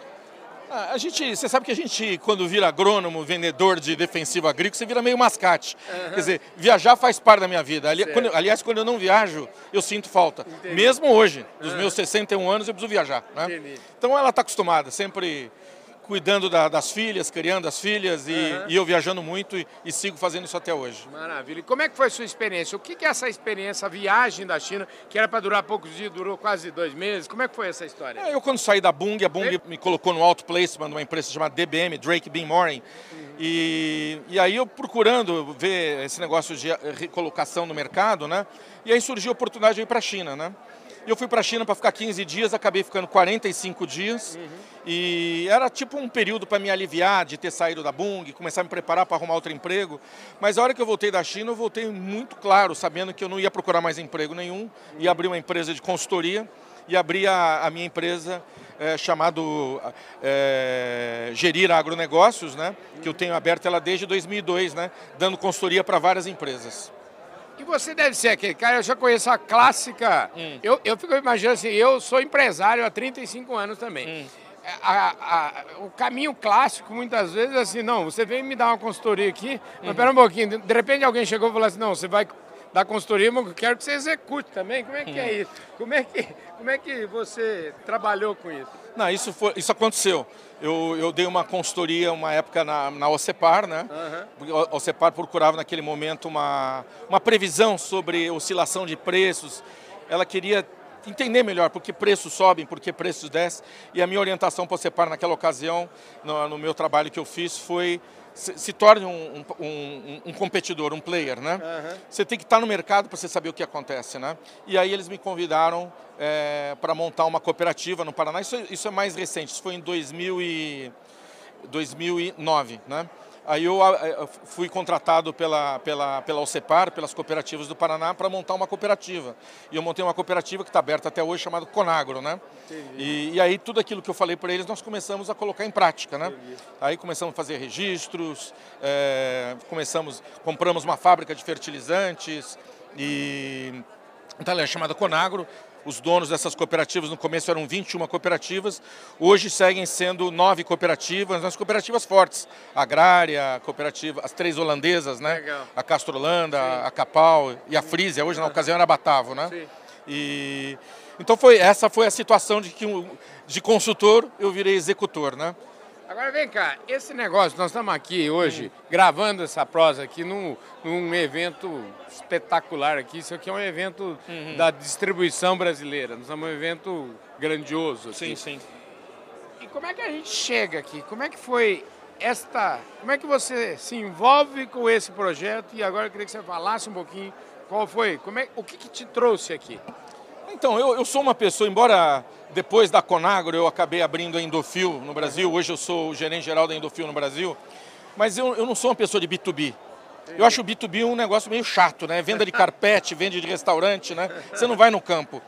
Ah, 0.74 0.92
a 0.94 0.96
gente, 0.96 1.36
você 1.36 1.50
sabe 1.50 1.66
que 1.66 1.70
a 1.70 1.76
gente, 1.76 2.16
quando 2.24 2.48
vira 2.48 2.66
agrônomo, 2.66 3.22
vendedor 3.22 3.78
de 3.78 3.94
defensivo 3.94 4.48
agrícola, 4.48 4.78
você 4.78 4.86
vira 4.86 5.02
meio 5.02 5.18
mascate. 5.18 5.76
Uhum. 5.86 6.08
Quer 6.08 6.16
dizer, 6.16 6.40
viajar 6.56 6.96
faz 6.96 7.20
parte 7.20 7.40
da 7.40 7.48
minha 7.48 7.62
vida. 7.62 7.90
Ali, 7.90 8.06
quando, 8.06 8.34
aliás, 8.34 8.62
quando 8.62 8.78
eu 8.78 8.84
não 8.84 8.96
viajo, 8.96 9.46
eu 9.70 9.82
sinto 9.82 10.08
falta. 10.08 10.46
Entendi. 10.48 10.74
Mesmo 10.74 11.08
hoje, 11.08 11.44
dos 11.60 11.72
uhum. 11.72 11.78
meus 11.78 11.92
61 11.92 12.50
anos, 12.50 12.68
eu 12.68 12.72
preciso 12.72 12.88
viajar. 12.88 13.22
Né? 13.36 13.76
Então 13.98 14.18
ela 14.18 14.30
está 14.30 14.40
acostumada, 14.40 14.90
sempre 14.90 15.52
cuidando 16.02 16.50
da, 16.50 16.68
das 16.68 16.90
filhas, 16.90 17.30
criando 17.30 17.66
as 17.68 17.78
filhas 17.78 18.28
e, 18.28 18.32
uhum. 18.32 18.64
e 18.68 18.76
eu 18.76 18.84
viajando 18.84 19.22
muito 19.22 19.56
e, 19.56 19.66
e, 19.84 19.92
sigo 19.92 20.16
fazendo 20.16 20.44
isso 20.44 20.56
até 20.56 20.74
hoje. 20.74 21.08
Maravilha. 21.10 21.60
E 21.60 21.62
como 21.62 21.82
é 21.82 21.88
que 21.88 21.96
foi 21.96 22.06
a 22.06 22.10
sua 22.10 22.24
experiência? 22.24 22.76
O 22.76 22.78
que, 22.80 22.94
que 22.94 23.04
é 23.04 23.08
essa 23.08 23.28
experiência, 23.28 23.86
a 23.86 23.88
viagem 23.88 24.46
da 24.46 24.58
China, 24.58 24.86
que 25.08 25.18
era 25.18 25.28
para 25.28 25.40
durar 25.40 25.62
poucos 25.62 25.94
dias, 25.96 26.10
durou 26.10 26.36
quase 26.36 26.70
dois 26.70 26.92
meses? 26.94 27.28
Como 27.28 27.42
é 27.42 27.48
que 27.48 27.54
foi 27.54 27.68
essa 27.68 27.86
história? 27.86 28.20
É, 28.20 28.34
eu 28.34 28.40
quando 28.40 28.58
saí 28.58 28.80
da 28.80 28.92
Bung, 28.92 29.24
a 29.24 29.28
Bung 29.28 29.60
me 29.66 29.78
colocou 29.78 30.12
no 30.12 30.22
outplacement 30.22 30.88
de 30.88 30.94
uma 30.94 31.02
empresa 31.02 31.30
chamada 31.30 31.54
DBM, 31.54 31.96
Drake 31.98 32.28
Bean 32.28 32.46
Morin, 32.46 32.82
uhum. 33.12 33.18
e, 33.38 34.20
e 34.28 34.38
aí 34.38 34.56
eu 34.56 34.66
procurando 34.66 35.54
ver 35.58 36.04
esse 36.04 36.20
negócio 36.20 36.56
de 36.56 36.68
recolocação 36.98 37.64
no 37.64 37.74
mercado, 37.74 38.26
né? 38.26 38.46
E 38.84 38.92
aí 38.92 39.00
surgiu 39.00 39.30
a 39.30 39.32
oportunidade 39.32 39.76
de 39.76 39.82
ir 39.82 39.86
para 39.86 39.98
a 39.98 40.02
China, 40.02 40.34
né? 40.34 40.52
E 41.06 41.10
eu 41.10 41.16
fui 41.16 41.26
para 41.26 41.40
a 41.40 41.42
China 41.42 41.64
para 41.64 41.74
ficar 41.74 41.90
15 41.90 42.24
dias, 42.24 42.54
acabei 42.54 42.84
ficando 42.84 43.08
45 43.08 43.86
dias. 43.86 44.36
Uhum. 44.36 44.48
E 44.86 45.46
era 45.48 45.68
tipo 45.68 45.96
um 45.98 46.08
período 46.08 46.46
para 46.46 46.58
me 46.58 46.70
aliviar 46.70 47.24
de 47.24 47.36
ter 47.36 47.50
saído 47.50 47.82
da 47.82 47.90
Bung, 47.90 48.32
começar 48.32 48.60
a 48.60 48.64
me 48.64 48.70
preparar 48.70 49.04
para 49.06 49.16
arrumar 49.16 49.34
outro 49.34 49.52
emprego. 49.52 50.00
Mas 50.40 50.58
a 50.58 50.62
hora 50.62 50.74
que 50.74 50.80
eu 50.80 50.86
voltei 50.86 51.10
da 51.10 51.22
China, 51.24 51.50
eu 51.50 51.56
voltei 51.56 51.86
muito 51.86 52.36
claro, 52.36 52.74
sabendo 52.74 53.12
que 53.12 53.22
eu 53.22 53.28
não 53.28 53.40
ia 53.40 53.50
procurar 53.50 53.80
mais 53.80 53.98
emprego 53.98 54.34
nenhum, 54.34 54.70
ia 54.98 55.10
abrir 55.10 55.26
uma 55.26 55.38
empresa 55.38 55.74
de 55.74 55.82
consultoria 55.82 56.48
e 56.88 56.96
abrir 56.96 57.26
a, 57.26 57.64
a 57.64 57.70
minha 57.70 57.86
empresa 57.86 58.42
é, 58.78 58.96
chamado 58.96 59.80
é, 60.22 61.30
Gerir 61.34 61.70
Agronegócios, 61.70 62.56
né? 62.56 62.76
Que 63.00 63.08
eu 63.08 63.14
tenho 63.14 63.34
aberto 63.34 63.66
ela 63.66 63.80
desde 63.80 64.06
2002, 64.06 64.74
né? 64.74 64.90
Dando 65.18 65.36
consultoria 65.36 65.84
para 65.84 65.98
várias 65.98 66.26
empresas. 66.26 66.92
E 67.62 67.64
você 67.64 67.94
deve 67.94 68.16
ser 68.16 68.30
aquele 68.30 68.54
cara, 68.54 68.78
eu 68.78 68.82
já 68.82 68.96
conheço 68.96 69.30
a 69.30 69.38
clássica. 69.38 70.28
Hum. 70.36 70.58
Eu, 70.64 70.80
eu 70.84 70.96
fico 70.96 71.14
imaginando 71.14 71.54
assim, 71.54 71.68
eu 71.68 72.00
sou 72.00 72.20
empresário 72.20 72.84
há 72.84 72.90
35 72.90 73.54
anos 73.54 73.78
também. 73.78 74.08
Hum. 74.08 74.26
a, 74.82 75.14
a, 75.20 75.64
o 75.78 75.90
caminho 75.90 76.34
clássico, 76.34 76.92
muitas 76.92 77.32
vezes, 77.32 77.54
é 77.54 77.60
assim, 77.60 77.82
não, 77.82 78.04
você 78.04 78.24
vem 78.24 78.42
me 78.42 78.56
dar 78.56 78.66
uma 78.66 78.78
consultoria 78.78 79.28
aqui, 79.28 79.60
mas 79.78 79.90
uhum. 79.90 79.94
pera 79.94 80.10
um 80.10 80.14
pouquinho, 80.14 80.58
de 80.58 80.74
repente 80.74 81.04
alguém 81.04 81.24
chegou 81.24 81.50
e 81.50 81.52
falou 81.52 81.66
assim, 81.66 81.78
não, 81.78 81.94
você 81.94 82.08
vai 82.08 82.26
dar 82.72 82.84
consultoria, 82.84 83.30
mas 83.30 83.46
eu 83.46 83.54
quero 83.54 83.76
que 83.76 83.84
você 83.84 83.92
execute 83.92 84.50
também. 84.50 84.84
Como 84.84 84.96
é 84.96 85.04
que 85.04 85.10
é 85.10 85.22
uhum. 85.22 85.28
é 85.28 85.32
isso? 85.32 85.50
Como 85.78 85.94
é 85.94 86.02
que, 86.02 86.28
como 86.62 86.70
é 86.70 86.78
que 86.78 87.06
você 87.06 87.74
trabalhou 87.84 88.36
com 88.36 88.48
isso? 88.48 88.70
Não, 88.94 89.10
isso, 89.10 89.32
foi, 89.32 89.52
isso 89.56 89.72
aconteceu. 89.72 90.24
Eu, 90.60 90.96
eu 90.96 91.10
dei 91.10 91.26
uma 91.26 91.42
consultoria 91.42 92.12
uma 92.12 92.32
época 92.32 92.62
na, 92.62 92.88
na 92.88 93.08
OCEPAR, 93.08 93.66
né? 93.66 93.84
Uhum. 94.38 94.56
A 94.70 94.76
OCEPAR 94.76 95.10
procurava 95.10 95.56
naquele 95.56 95.82
momento 95.82 96.28
uma, 96.28 96.84
uma 97.08 97.18
previsão 97.18 97.76
sobre 97.76 98.30
oscilação 98.30 98.86
de 98.86 98.96
preços. 98.96 99.60
Ela 100.08 100.24
queria 100.24 100.64
entender 101.04 101.42
melhor 101.42 101.68
por 101.68 101.82
que 101.82 101.92
preços 101.92 102.32
sobem, 102.32 102.64
por 102.64 102.78
que 102.78 102.92
preços 102.92 103.28
descem. 103.28 103.64
E 103.92 104.00
a 104.00 104.06
minha 104.06 104.20
orientação 104.20 104.64
para 104.64 104.76
o 104.76 104.78
CEPAR 104.78 105.08
naquela 105.08 105.34
ocasião, 105.34 105.90
no, 106.22 106.48
no, 106.48 106.58
meu 106.58 106.72
trabalho 106.72 107.10
que 107.10 107.18
eu 107.18 107.24
fiz, 107.24 107.58
foi 107.58 108.00
se, 108.34 108.58
se 108.58 108.72
torne 108.72 109.04
um, 109.04 109.44
um, 109.60 109.66
um, 109.66 110.22
um, 110.26 110.32
competidor, 110.32 110.92
um 110.92 111.00
player, 111.00 111.40
né? 111.40 111.54
Uhum. 111.54 111.98
Você 112.08 112.24
tem 112.24 112.38
que 112.38 112.44
estar 112.44 112.60
no 112.60 112.66
mercado 112.66 113.08
para 113.08 113.16
você 113.16 113.28
saber 113.28 113.48
o 113.48 113.52
que 113.52 113.62
acontece, 113.62 114.18
né? 114.18 114.36
E 114.66 114.78
aí 114.78 114.92
eles 114.92 115.08
me 115.08 115.18
convidaram 115.18 115.92
é, 116.18 116.76
para 116.80 116.94
montar 116.94 117.24
uma 117.26 117.40
cooperativa 117.40 118.04
no 118.04 118.12
Paraná. 118.12 118.40
Isso, 118.40 118.56
isso 118.70 118.88
é 118.88 118.90
mais 118.90 119.14
recente, 119.14 119.52
isso 119.52 119.62
foi 119.62 119.74
em 119.74 119.80
2000 119.80 120.40
e, 120.40 120.92
2009, 121.68 122.80
né? 122.86 123.08
Aí 123.44 123.64
eu 123.64 123.80
fui 124.44 124.68
contratado 124.68 125.34
pela, 125.34 125.78
pela, 125.80 126.22
pela 126.22 126.40
OCEPAR, 126.40 126.92
pelas 126.92 127.12
cooperativas 127.12 127.66
do 127.66 127.74
Paraná, 127.74 128.14
para 128.14 128.28
montar 128.28 128.54
uma 128.54 128.68
cooperativa. 128.68 129.34
E 129.70 129.76
eu 129.76 129.82
montei 129.82 130.04
uma 130.04 130.14
cooperativa 130.14 130.62
que 130.62 130.70
está 130.70 130.78
aberta 130.78 131.08
até 131.08 131.22
hoje, 131.22 131.42
chamada 131.42 131.66
Conagro, 131.66 132.22
né? 132.22 132.40
E, 132.96 133.32
e, 133.34 133.40
aí 133.40 133.58
tudo 133.58 133.80
aquilo 133.80 134.00
que 134.00 134.08
eu 134.08 134.14
falei 134.14 134.36
para 134.36 134.52
eles, 134.52 134.64
nós 134.64 134.80
começamos 134.80 135.28
a 135.28 135.34
colocar 135.34 135.64
em 135.64 135.70
prática, 135.70 136.16
né? 136.16 136.28
Entendi. 136.28 136.56
Aí 136.80 136.96
começamos 136.96 137.32
a 137.32 137.36
fazer 137.36 137.56
registros, 137.56 138.54
é, 138.80 139.56
começamos, 139.68 140.22
compramos 140.44 140.84
uma 140.84 140.96
fábrica 140.96 141.34
de 141.34 141.42
fertilizantes 141.42 142.58
e... 142.96 143.82
Então 144.40 144.52
ela 144.52 144.62
é 144.62 144.66
chamada 144.66 144.94
Conagro, 144.94 145.46
os 145.84 146.00
donos 146.00 146.28
dessas 146.28 146.54
cooperativas, 146.54 147.10
no 147.10 147.16
começo 147.16 147.50
eram 147.50 147.66
21 147.66 148.06
cooperativas, 148.06 148.80
hoje 149.18 149.50
seguem 149.50 149.84
sendo 149.86 150.30
nove 150.30 150.64
cooperativas, 150.64 151.44
as 151.44 151.56
cooperativas 151.56 152.04
fortes, 152.04 152.48
a 152.74 152.82
Agrária, 152.82 153.56
a 153.56 153.60
cooperativa, 153.60 154.20
as 154.24 154.32
três 154.32 154.58
holandesas, 154.58 155.20
né? 155.20 155.34
Legal. 155.34 155.66
A 155.74 155.82
Castrolanda, 155.82 156.58
Sim. 156.58 156.86
a 156.86 156.90
Capal 156.90 157.54
e 157.68 157.76
a 157.76 157.82
Frisia, 157.82 158.24
hoje 158.24 158.40
na 158.40 158.46
ocasião 158.46 158.74
era 158.74 158.86
Batavo, 158.86 159.34
né? 159.34 159.48
Sim. 159.48 159.66
E 160.06 160.78
então 161.20 161.36
foi 161.36 161.58
essa 161.58 161.88
foi 161.88 162.06
a 162.06 162.10
situação 162.10 162.60
de 162.60 162.70
que 162.70 162.86
de 163.46 163.60
consultor 163.60 164.28
eu 164.38 164.50
virei 164.50 164.74
executor, 164.74 165.36
né? 165.36 165.54
Agora 166.12 166.30
vem 166.30 166.46
cá, 166.46 166.76
esse 166.86 167.14
negócio, 167.14 167.56
nós 167.56 167.70
estamos 167.70 167.94
aqui 167.94 168.28
hoje 168.28 168.70
gravando 168.90 169.42
essa 169.42 169.64
prosa 169.64 170.02
aqui 170.02 170.22
num, 170.22 170.54
num, 170.84 171.14
evento 171.14 171.82
espetacular 172.06 172.98
aqui. 172.98 173.20
Isso 173.20 173.32
aqui 173.32 173.48
é 173.48 173.52
um 173.54 173.58
evento 173.58 174.18
uhum. 174.28 174.54
da 174.58 174.70
distribuição 174.70 175.56
brasileira. 175.56 176.12
Nós 176.12 176.24
estamos 176.24 176.46
um 176.46 176.52
evento 176.52 177.14
grandioso. 177.38 178.10
Aqui. 178.10 178.18
Sim, 178.18 178.36
sim. 178.36 178.60
E 179.62 179.66
como 179.68 179.86
é 179.86 179.94
que 179.94 180.02
a 180.02 180.10
gente 180.10 180.28
chega 180.28 180.80
aqui? 180.80 181.00
Como 181.08 181.22
é 181.22 181.30
que 181.30 181.38
foi 181.38 181.82
esta. 182.20 182.78
Como 183.00 183.10
é 183.10 183.16
que 183.16 183.26
você 183.26 183.78
se 183.78 183.96
envolve 183.96 184.66
com 184.66 184.90
esse 184.90 185.10
projeto? 185.12 185.68
E 185.72 185.82
agora 185.82 186.08
eu 186.08 186.10
queria 186.10 186.26
que 186.26 186.32
você 186.32 186.42
falasse 186.42 186.90
um 186.90 186.92
pouquinho 186.92 187.32
qual 187.70 187.86
foi, 187.86 188.18
como 188.18 188.38
é, 188.38 188.48
o 188.54 188.62
que, 188.62 188.76
que 188.76 188.90
te 188.90 189.06
trouxe 189.06 189.54
aqui? 189.54 189.80
Então, 190.52 190.78
eu, 190.78 190.94
eu 190.94 191.06
sou 191.06 191.22
uma 191.22 191.34
pessoa, 191.34 191.70
embora 191.70 192.22
depois 192.54 192.90
da 192.90 193.00
Conagro 193.00 193.56
eu 193.56 193.66
acabei 193.66 194.02
abrindo 194.02 194.36
a 194.36 194.42
Endofil 194.42 195.00
no 195.04 195.14
Brasil, 195.14 195.50
hoje 195.50 195.72
eu 195.72 195.76
sou 195.76 196.10
o 196.10 196.14
gerente 196.14 196.44
geral 196.44 196.68
da 196.68 196.74
Endofil 196.74 197.06
no 197.06 197.12
Brasil, 197.12 197.56
mas 198.16 198.36
eu, 198.36 198.54
eu 198.54 198.66
não 198.66 198.74
sou 198.74 198.90
uma 198.90 198.96
pessoa 198.96 199.20
de 199.20 199.26
B2B. 199.26 199.74
Eu 200.36 200.44
acho 200.44 200.60
o 200.60 200.64
B2B 200.64 201.04
um 201.04 201.16
negócio 201.16 201.50
meio 201.50 201.64
chato, 201.64 202.06
né? 202.06 202.22
Venda 202.22 202.44
de 202.44 202.52
carpete, 202.52 203.14
venda 203.14 203.40
de 203.40 203.46
restaurante, 203.46 204.14
né? 204.14 204.30
Você 204.52 204.66
não 204.66 204.76
vai 204.76 204.90
no 204.90 205.00
campo. 205.00 205.42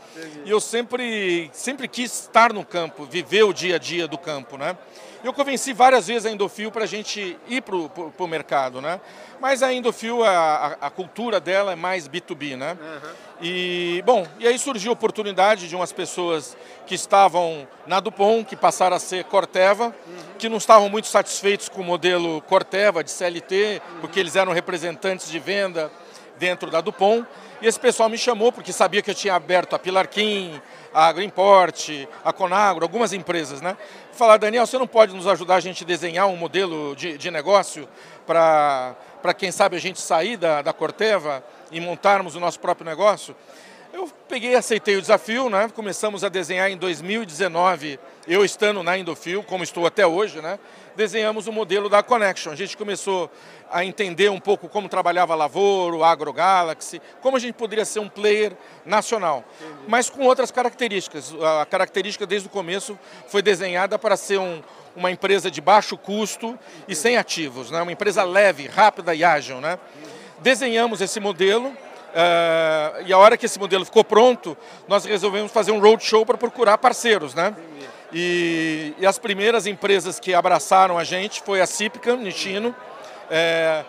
E 0.44 0.50
eu 0.50 0.60
sempre, 0.60 1.50
sempre 1.52 1.88
quis 1.88 2.12
estar 2.22 2.52
no 2.52 2.64
campo, 2.64 3.04
viver 3.04 3.44
o 3.44 3.52
dia 3.52 3.76
a 3.76 3.78
dia 3.78 4.06
do 4.06 4.18
campo, 4.18 4.56
né? 4.56 4.76
Eu 5.24 5.32
convenci 5.32 5.72
várias 5.72 6.06
vezes 6.06 6.26
a 6.26 6.30
Endofil 6.30 6.70
para 6.70 6.84
a 6.84 6.86
gente 6.86 7.38
ir 7.48 7.62
para 7.62 7.74
o 7.74 8.28
mercado, 8.28 8.82
né? 8.82 9.00
Mas 9.40 9.62
a 9.62 9.72
Endofil, 9.72 10.22
a, 10.22 10.76
a, 10.78 10.90
cultura 10.90 11.40
dela 11.40 11.72
é 11.72 11.74
mais 11.74 12.06
B2B, 12.06 12.56
né? 12.56 12.76
Uhum. 12.78 13.10
E, 13.40 14.02
bom, 14.04 14.26
e 14.38 14.46
aí 14.46 14.58
surgiu 14.58 14.90
a 14.90 14.92
oportunidade 14.92 15.66
de 15.66 15.74
umas 15.74 15.92
pessoas 15.92 16.54
que 16.86 16.94
estavam 16.94 17.66
na 17.86 18.00
Dupont, 18.00 18.44
que 18.44 18.54
passaram 18.54 18.96
a 18.96 18.98
ser 18.98 19.24
Corteva, 19.24 19.86
uhum. 19.86 20.14
que 20.38 20.48
não 20.48 20.58
estavam 20.58 20.90
muito 20.90 21.08
satisfeitos 21.08 21.70
com 21.70 21.80
o 21.80 21.84
modelo 21.84 22.42
Corteva 22.42 23.02
de 23.02 23.10
CLT, 23.10 23.80
uhum. 23.94 24.00
porque 24.00 24.20
eles 24.20 24.36
eram 24.36 24.52
representantes 24.64 25.30
de 25.30 25.38
venda 25.38 25.92
dentro 26.38 26.70
da 26.70 26.80
Dupont. 26.80 27.26
E 27.60 27.66
esse 27.66 27.78
pessoal 27.78 28.08
me 28.08 28.16
chamou 28.16 28.50
porque 28.50 28.72
sabia 28.72 29.02
que 29.02 29.10
eu 29.10 29.14
tinha 29.14 29.34
aberto 29.34 29.76
a 29.76 29.78
Pilarquim, 29.78 30.60
a 30.92 31.06
Agroimport, 31.06 31.90
a 32.24 32.32
Conagro, 32.32 32.82
algumas 32.82 33.12
empresas, 33.12 33.60
né? 33.60 33.76
Falar, 34.12 34.38
Daniel, 34.38 34.66
você 34.66 34.78
não 34.78 34.86
pode 34.86 35.14
nos 35.14 35.26
ajudar 35.26 35.56
a 35.56 35.60
gente 35.60 35.84
desenhar 35.84 36.26
um 36.26 36.36
modelo 36.36 36.96
de, 36.96 37.18
de 37.18 37.30
negócio 37.30 37.86
para, 38.26 38.96
quem 39.36 39.52
sabe, 39.52 39.76
a 39.76 39.80
gente 39.80 40.00
sair 40.00 40.36
da, 40.36 40.62
da 40.62 40.72
Corteva 40.72 41.44
e 41.70 41.80
montarmos 41.80 42.34
o 42.34 42.40
nosso 42.40 42.58
próprio 42.58 42.86
negócio? 42.86 43.36
Eu 43.94 44.10
peguei, 44.28 44.56
aceitei 44.56 44.96
o 44.96 45.00
desafio, 45.00 45.48
né? 45.48 45.70
Começamos 45.72 46.24
a 46.24 46.28
desenhar 46.28 46.68
em 46.68 46.76
2019, 46.76 48.00
eu 48.26 48.44
estando 48.44 48.82
na 48.82 48.98
Indofil, 48.98 49.40
como 49.44 49.62
estou 49.62 49.86
até 49.86 50.04
hoje, 50.04 50.40
né? 50.40 50.58
Desenhamos 50.96 51.46
o 51.46 51.52
modelo 51.52 51.88
da 51.88 52.02
Connection. 52.02 52.50
A 52.50 52.56
gente 52.56 52.76
começou 52.76 53.30
a 53.70 53.84
entender 53.84 54.28
um 54.32 54.40
pouco 54.40 54.68
como 54.68 54.88
trabalhava 54.88 55.32
a 55.32 55.36
Lavoro, 55.36 55.98
o 55.98 56.04
Agro 56.04 56.32
Galaxy, 56.32 57.00
como 57.20 57.36
a 57.36 57.40
gente 57.40 57.54
poderia 57.54 57.84
ser 57.84 58.00
um 58.00 58.08
player 58.08 58.56
nacional, 58.84 59.44
Entendi. 59.60 59.84
mas 59.86 60.10
com 60.10 60.24
outras 60.24 60.50
características. 60.50 61.32
A 61.60 61.64
característica 61.64 62.26
desde 62.26 62.48
o 62.48 62.50
começo 62.50 62.98
foi 63.28 63.42
desenhada 63.42 63.96
para 63.96 64.16
ser 64.16 64.40
um, 64.40 64.60
uma 64.96 65.12
empresa 65.12 65.48
de 65.48 65.60
baixo 65.60 65.96
custo 65.96 66.46
Entendi. 66.48 66.84
e 66.88 66.96
sem 66.96 67.16
ativos, 67.16 67.70
né? 67.70 67.80
uma 67.80 67.92
empresa 67.92 68.24
leve, 68.24 68.66
rápida 68.66 69.14
e 69.14 69.22
ágil. 69.22 69.60
Né? 69.60 69.78
Desenhamos 70.40 71.00
esse 71.00 71.20
modelo, 71.20 71.72
Uh, 72.14 73.02
e 73.06 73.12
a 73.12 73.18
hora 73.18 73.36
que 73.36 73.44
esse 73.44 73.58
modelo 73.58 73.84
ficou 73.84 74.04
pronto, 74.04 74.56
nós 74.86 75.04
resolvemos 75.04 75.50
fazer 75.50 75.72
um 75.72 75.80
roadshow 75.80 76.24
para 76.24 76.38
procurar 76.38 76.78
parceiros, 76.78 77.34
né? 77.34 77.52
E, 78.12 78.94
e, 78.96 79.04
as 79.04 79.18
primeiras 79.18 79.66
empresas 79.66 80.20
que 80.20 80.32
abraçaram 80.32 80.96
a 80.96 81.02
gente 81.02 81.42
foi 81.42 81.60
a 81.60 81.66
Cipca, 81.66 82.14
Nitino, 82.14 82.72
é, 83.28 83.84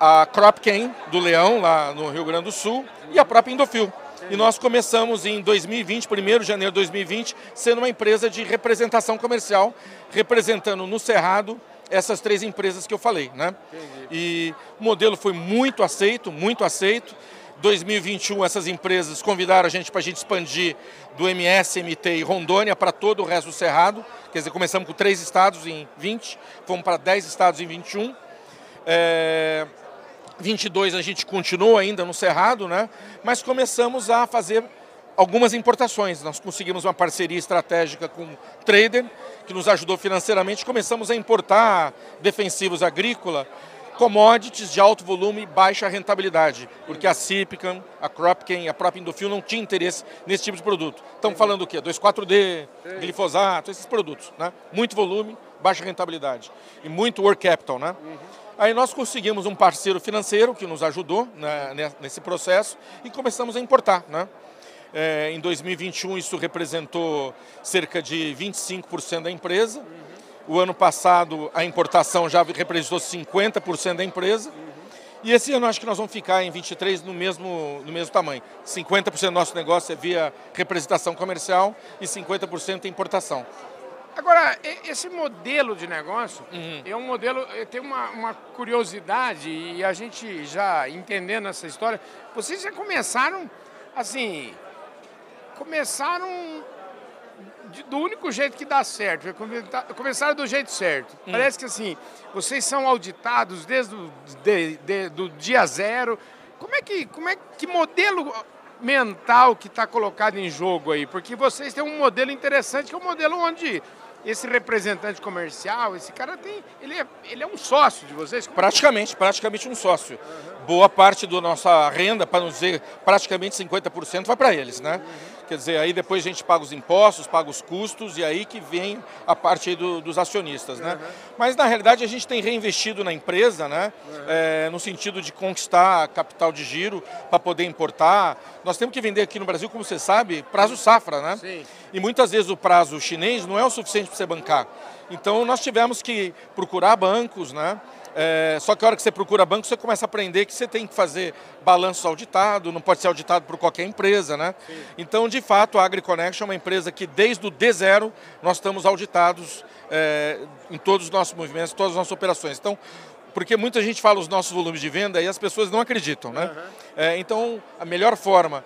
a 0.00 0.26
Cropken 0.26 0.92
do 1.12 1.20
Leão, 1.20 1.60
lá 1.60 1.94
no 1.94 2.10
Rio 2.10 2.24
Grande 2.24 2.46
do 2.46 2.52
Sul, 2.52 2.84
e 3.12 3.20
a 3.20 3.24
própria 3.24 3.52
Indofil. 3.52 3.92
E 4.28 4.36
nós 4.36 4.58
começamos 4.58 5.24
em 5.24 5.40
2020, 5.40 6.08
1 6.10 6.38
de 6.40 6.44
janeiro 6.44 6.72
de 6.72 6.76
2020, 6.76 7.36
sendo 7.54 7.78
uma 7.78 7.88
empresa 7.88 8.28
de 8.28 8.42
representação 8.42 9.16
comercial, 9.16 9.72
representando 10.10 10.84
no 10.84 10.98
Cerrado 10.98 11.60
essas 11.90 12.20
três 12.20 12.42
empresas 12.42 12.86
que 12.86 12.94
eu 12.94 12.98
falei. 12.98 13.30
Né? 13.34 13.54
E 14.10 14.54
o 14.80 14.84
modelo 14.84 15.16
foi 15.16 15.32
muito 15.32 15.82
aceito, 15.82 16.32
muito 16.32 16.64
aceito. 16.64 17.14
2021 17.62 18.44
essas 18.44 18.66
empresas 18.66 19.22
convidaram 19.22 19.66
a 19.66 19.70
gente 19.70 19.90
para 19.90 20.00
a 20.00 20.02
gente 20.02 20.16
expandir 20.16 20.76
do 21.16 21.28
MS, 21.28 21.80
MT 21.80 22.16
e 22.16 22.22
Rondônia 22.22 22.74
para 22.74 22.90
todo 22.90 23.22
o 23.22 23.24
resto 23.24 23.46
do 23.46 23.52
Cerrado. 23.52 24.04
Quer 24.32 24.40
dizer, 24.40 24.50
começamos 24.50 24.86
com 24.86 24.92
três 24.92 25.22
estados 25.22 25.64
em 25.66 25.88
20, 25.96 26.38
fomos 26.66 26.82
para 26.82 26.96
10 26.96 27.24
estados 27.24 27.60
em 27.60 27.66
21. 27.66 28.14
É, 28.84 29.66
22 30.40 30.94
a 30.96 31.00
gente 31.00 31.24
continuou 31.24 31.78
ainda 31.78 32.04
no 32.04 32.12
Cerrado, 32.12 32.66
né? 32.66 32.90
mas 33.22 33.42
começamos 33.42 34.10
a 34.10 34.26
fazer 34.26 34.64
algumas 35.16 35.54
importações. 35.54 36.20
Nós 36.20 36.40
conseguimos 36.40 36.84
uma 36.84 36.92
parceria 36.92 37.38
estratégica 37.38 38.08
com 38.08 38.24
o 38.24 38.38
Trader, 38.64 39.04
que 39.46 39.54
nos 39.54 39.68
ajudou 39.68 39.96
financeiramente. 39.96 40.66
Começamos 40.66 41.12
a 41.12 41.14
importar 41.14 41.94
defensivos 42.20 42.82
agrícola, 42.82 43.46
commodities 43.96 44.72
de 44.72 44.80
alto 44.80 45.04
volume 45.04 45.42
e 45.42 45.46
baixa 45.46 45.88
rentabilidade, 45.88 46.68
porque 46.86 47.06
a 47.06 47.14
Cipcam, 47.14 47.82
a 48.00 48.08
Cropken, 48.08 48.68
a 48.68 48.74
própria 48.74 49.00
Indofil 49.00 49.28
não 49.28 49.40
tinha 49.40 49.62
interesse 49.62 50.04
nesse 50.26 50.44
tipo 50.44 50.56
de 50.56 50.62
produto. 50.62 51.02
Estamos 51.14 51.38
falando 51.38 51.62
o 51.62 51.66
quê? 51.66 51.80
2,4-D, 51.80 52.68
glifosato, 53.00 53.70
esses 53.70 53.86
produtos. 53.86 54.32
Né? 54.38 54.52
Muito 54.72 54.96
volume, 54.96 55.36
baixa 55.62 55.84
rentabilidade 55.84 56.50
e 56.82 56.88
muito 56.88 57.22
work 57.22 57.46
capital. 57.46 57.78
Né? 57.78 57.94
Aí 58.58 58.74
nós 58.74 58.92
conseguimos 58.92 59.46
um 59.46 59.54
parceiro 59.54 60.00
financeiro 60.00 60.54
que 60.54 60.66
nos 60.66 60.82
ajudou 60.82 61.28
né, 61.36 61.92
nesse 62.00 62.20
processo 62.20 62.76
e 63.04 63.10
começamos 63.10 63.56
a 63.56 63.60
importar. 63.60 64.04
Né? 64.08 64.28
É, 64.94 65.30
em 65.32 65.40
2021 65.40 66.18
isso 66.18 66.36
representou 66.36 67.34
cerca 67.62 68.02
de 68.02 68.36
25% 68.38 69.22
da 69.22 69.30
empresa. 69.30 69.78
Uhum. 69.78 70.01
O 70.48 70.58
ano 70.58 70.74
passado 70.74 71.50
a 71.54 71.64
importação 71.64 72.28
já 72.28 72.42
representou 72.42 72.98
50% 72.98 73.96
da 73.96 74.04
empresa. 74.04 74.50
Uhum. 74.50 74.72
E 75.24 75.32
esse 75.32 75.52
ano 75.52 75.66
acho 75.66 75.78
que 75.78 75.86
nós 75.86 75.96
vamos 75.96 76.12
ficar 76.12 76.42
em 76.42 76.50
23 76.50 77.02
no 77.02 77.14
mesmo, 77.14 77.80
no 77.86 77.92
mesmo 77.92 78.12
tamanho. 78.12 78.42
50% 78.66 79.20
do 79.20 79.30
nosso 79.30 79.54
negócio 79.54 79.92
é 79.92 79.96
via 79.96 80.32
representação 80.52 81.14
comercial 81.14 81.76
e 82.00 82.06
50% 82.06 82.84
é 82.84 82.88
importação. 82.88 83.46
Agora, 84.16 84.58
esse 84.84 85.08
modelo 85.08 85.74
de 85.74 85.86
negócio 85.86 86.44
uhum. 86.52 86.82
é 86.84 86.94
um 86.94 87.00
modelo, 87.00 87.46
tem 87.70 87.80
uma, 87.80 88.10
uma, 88.10 88.34
curiosidade, 88.34 89.48
e 89.48 89.82
a 89.82 89.92
gente 89.94 90.44
já 90.44 90.86
entendendo 90.86 91.48
essa 91.48 91.66
história, 91.66 91.98
vocês 92.34 92.60
já 92.60 92.70
começaram, 92.70 93.50
assim, 93.96 94.54
começaram 95.56 96.62
de, 97.72 97.82
do 97.84 97.98
único 97.98 98.30
jeito 98.30 98.56
que 98.56 98.64
dá 98.64 98.84
certo, 98.84 99.34
começaram 99.96 100.34
do 100.34 100.46
jeito 100.46 100.70
certo. 100.70 101.16
Hum. 101.26 101.32
Parece 101.32 101.58
que, 101.58 101.64
assim, 101.64 101.96
vocês 102.34 102.64
são 102.64 102.86
auditados 102.86 103.64
desde 103.64 103.94
o 103.94 104.12
de, 104.44 104.76
de, 104.76 105.08
do 105.08 105.28
dia 105.30 105.66
zero. 105.66 106.18
Como 106.58 106.74
é 106.74 106.82
que, 106.82 107.06
como 107.06 107.28
é 107.28 107.36
que 107.58 107.66
modelo 107.66 108.32
mental 108.80 109.56
que 109.56 109.66
está 109.66 109.86
colocado 109.86 110.38
em 110.38 110.48
jogo 110.48 110.92
aí? 110.92 111.06
Porque 111.06 111.34
vocês 111.34 111.74
têm 111.74 111.82
um 111.82 111.98
modelo 111.98 112.30
interessante, 112.30 112.88
que 112.88 112.94
é 112.94 112.98
um 112.98 113.02
modelo 113.02 113.36
onde 113.38 113.82
esse 114.24 114.46
representante 114.46 115.20
comercial, 115.20 115.96
esse 115.96 116.12
cara 116.12 116.36
tem, 116.36 116.62
ele 116.80 116.94
é, 116.94 117.06
ele 117.24 117.42
é 117.42 117.46
um 117.46 117.56
sócio 117.56 118.06
de 118.06 118.14
vocês? 118.14 118.46
Praticamente, 118.46 119.16
praticamente 119.16 119.68
um 119.68 119.74
sócio. 119.74 120.16
Uhum. 120.16 120.66
Boa 120.66 120.88
parte 120.88 121.26
da 121.26 121.40
nossa 121.40 121.88
renda, 121.90 122.24
para 122.24 122.40
não 122.40 122.48
dizer 122.48 122.80
praticamente 123.04 123.56
50%, 123.56 124.26
vai 124.26 124.36
para 124.36 124.54
eles, 124.54 124.80
né? 124.80 124.96
Uhum. 124.96 125.31
Quer 125.52 125.58
dizer, 125.58 125.76
aí 125.76 125.92
depois 125.92 126.24
a 126.24 126.28
gente 126.30 126.42
paga 126.42 126.64
os 126.64 126.72
impostos, 126.72 127.26
paga 127.26 127.50
os 127.50 127.60
custos 127.60 128.16
e 128.16 128.24
aí 128.24 128.46
que 128.46 128.58
vem 128.58 129.04
a 129.26 129.36
parte 129.36 129.76
do, 129.76 130.00
dos 130.00 130.16
acionistas, 130.16 130.80
né? 130.80 130.94
Uhum. 130.94 131.08
Mas 131.36 131.54
na 131.54 131.66
realidade 131.66 132.02
a 132.02 132.06
gente 132.06 132.26
tem 132.26 132.40
reinvestido 132.40 133.04
na 133.04 133.12
empresa, 133.12 133.68
né? 133.68 133.92
Uhum. 134.08 134.24
É, 134.28 134.70
no 134.70 134.80
sentido 134.80 135.20
de 135.20 135.30
conquistar 135.30 136.08
capital 136.08 136.52
de 136.52 136.64
giro 136.64 137.04
para 137.28 137.38
poder 137.38 137.64
importar. 137.64 138.42
Nós 138.64 138.78
temos 138.78 138.94
que 138.94 139.00
vender 139.02 139.20
aqui 139.20 139.38
no 139.38 139.44
Brasil, 139.44 139.68
como 139.68 139.84
você 139.84 139.98
sabe, 139.98 140.42
prazo 140.50 140.74
safra, 140.74 141.20
né? 141.20 141.36
Sim. 141.36 141.66
E 141.92 142.00
muitas 142.00 142.30
vezes 142.30 142.48
o 142.48 142.56
prazo 142.56 142.98
chinês 142.98 143.44
não 143.44 143.58
é 143.58 143.64
o 143.66 143.68
suficiente 143.68 144.06
para 144.06 144.16
você 144.16 144.24
bancar. 144.24 144.66
Então 145.10 145.44
nós 145.44 145.60
tivemos 145.60 146.00
que 146.00 146.32
procurar 146.54 146.96
bancos, 146.96 147.52
né? 147.52 147.78
É, 148.14 148.58
só 148.60 148.74
que 148.74 148.84
a 148.84 148.88
hora 148.88 148.96
que 148.96 149.02
você 149.02 149.10
procura 149.10 149.44
banco, 149.46 149.66
você 149.66 149.76
começa 149.76 150.04
a 150.04 150.06
aprender 150.06 150.44
que 150.44 150.54
você 150.54 150.68
tem 150.68 150.86
que 150.86 150.94
fazer 150.94 151.34
balanço 151.64 152.06
auditado, 152.06 152.70
não 152.70 152.80
pode 152.80 153.00
ser 153.00 153.08
auditado 153.08 153.44
por 153.44 153.56
qualquer 153.56 153.84
empresa, 153.84 154.36
né? 154.36 154.54
Sim. 154.66 154.82
Então, 154.98 155.28
de 155.28 155.40
fato, 155.40 155.78
a 155.78 155.84
AgriConnection 155.84 156.44
é 156.44 156.46
uma 156.46 156.54
empresa 156.54 156.92
que 156.92 157.06
desde 157.06 157.46
o 157.46 157.50
D0 157.50 158.12
nós 158.42 158.58
estamos 158.58 158.84
auditados 158.84 159.64
é, 159.90 160.38
em 160.70 160.78
todos 160.78 161.06
os 161.06 161.12
nossos 161.12 161.34
movimentos, 161.34 161.72
todas 161.72 161.92
as 161.92 161.96
nossas 161.96 162.12
operações. 162.12 162.58
Então, 162.58 162.78
porque 163.32 163.56
muita 163.56 163.80
gente 163.80 164.00
fala 164.00 164.20
os 164.20 164.28
nossos 164.28 164.52
volumes 164.52 164.80
de 164.80 164.90
venda 164.90 165.20
e 165.22 165.26
as 165.26 165.38
pessoas 165.38 165.70
não 165.70 165.80
acreditam, 165.80 166.32
né? 166.32 166.50
Uhum. 166.54 166.62
É, 166.96 167.16
então, 167.16 167.62
a 167.80 167.84
melhor 167.84 168.16
forma 168.16 168.64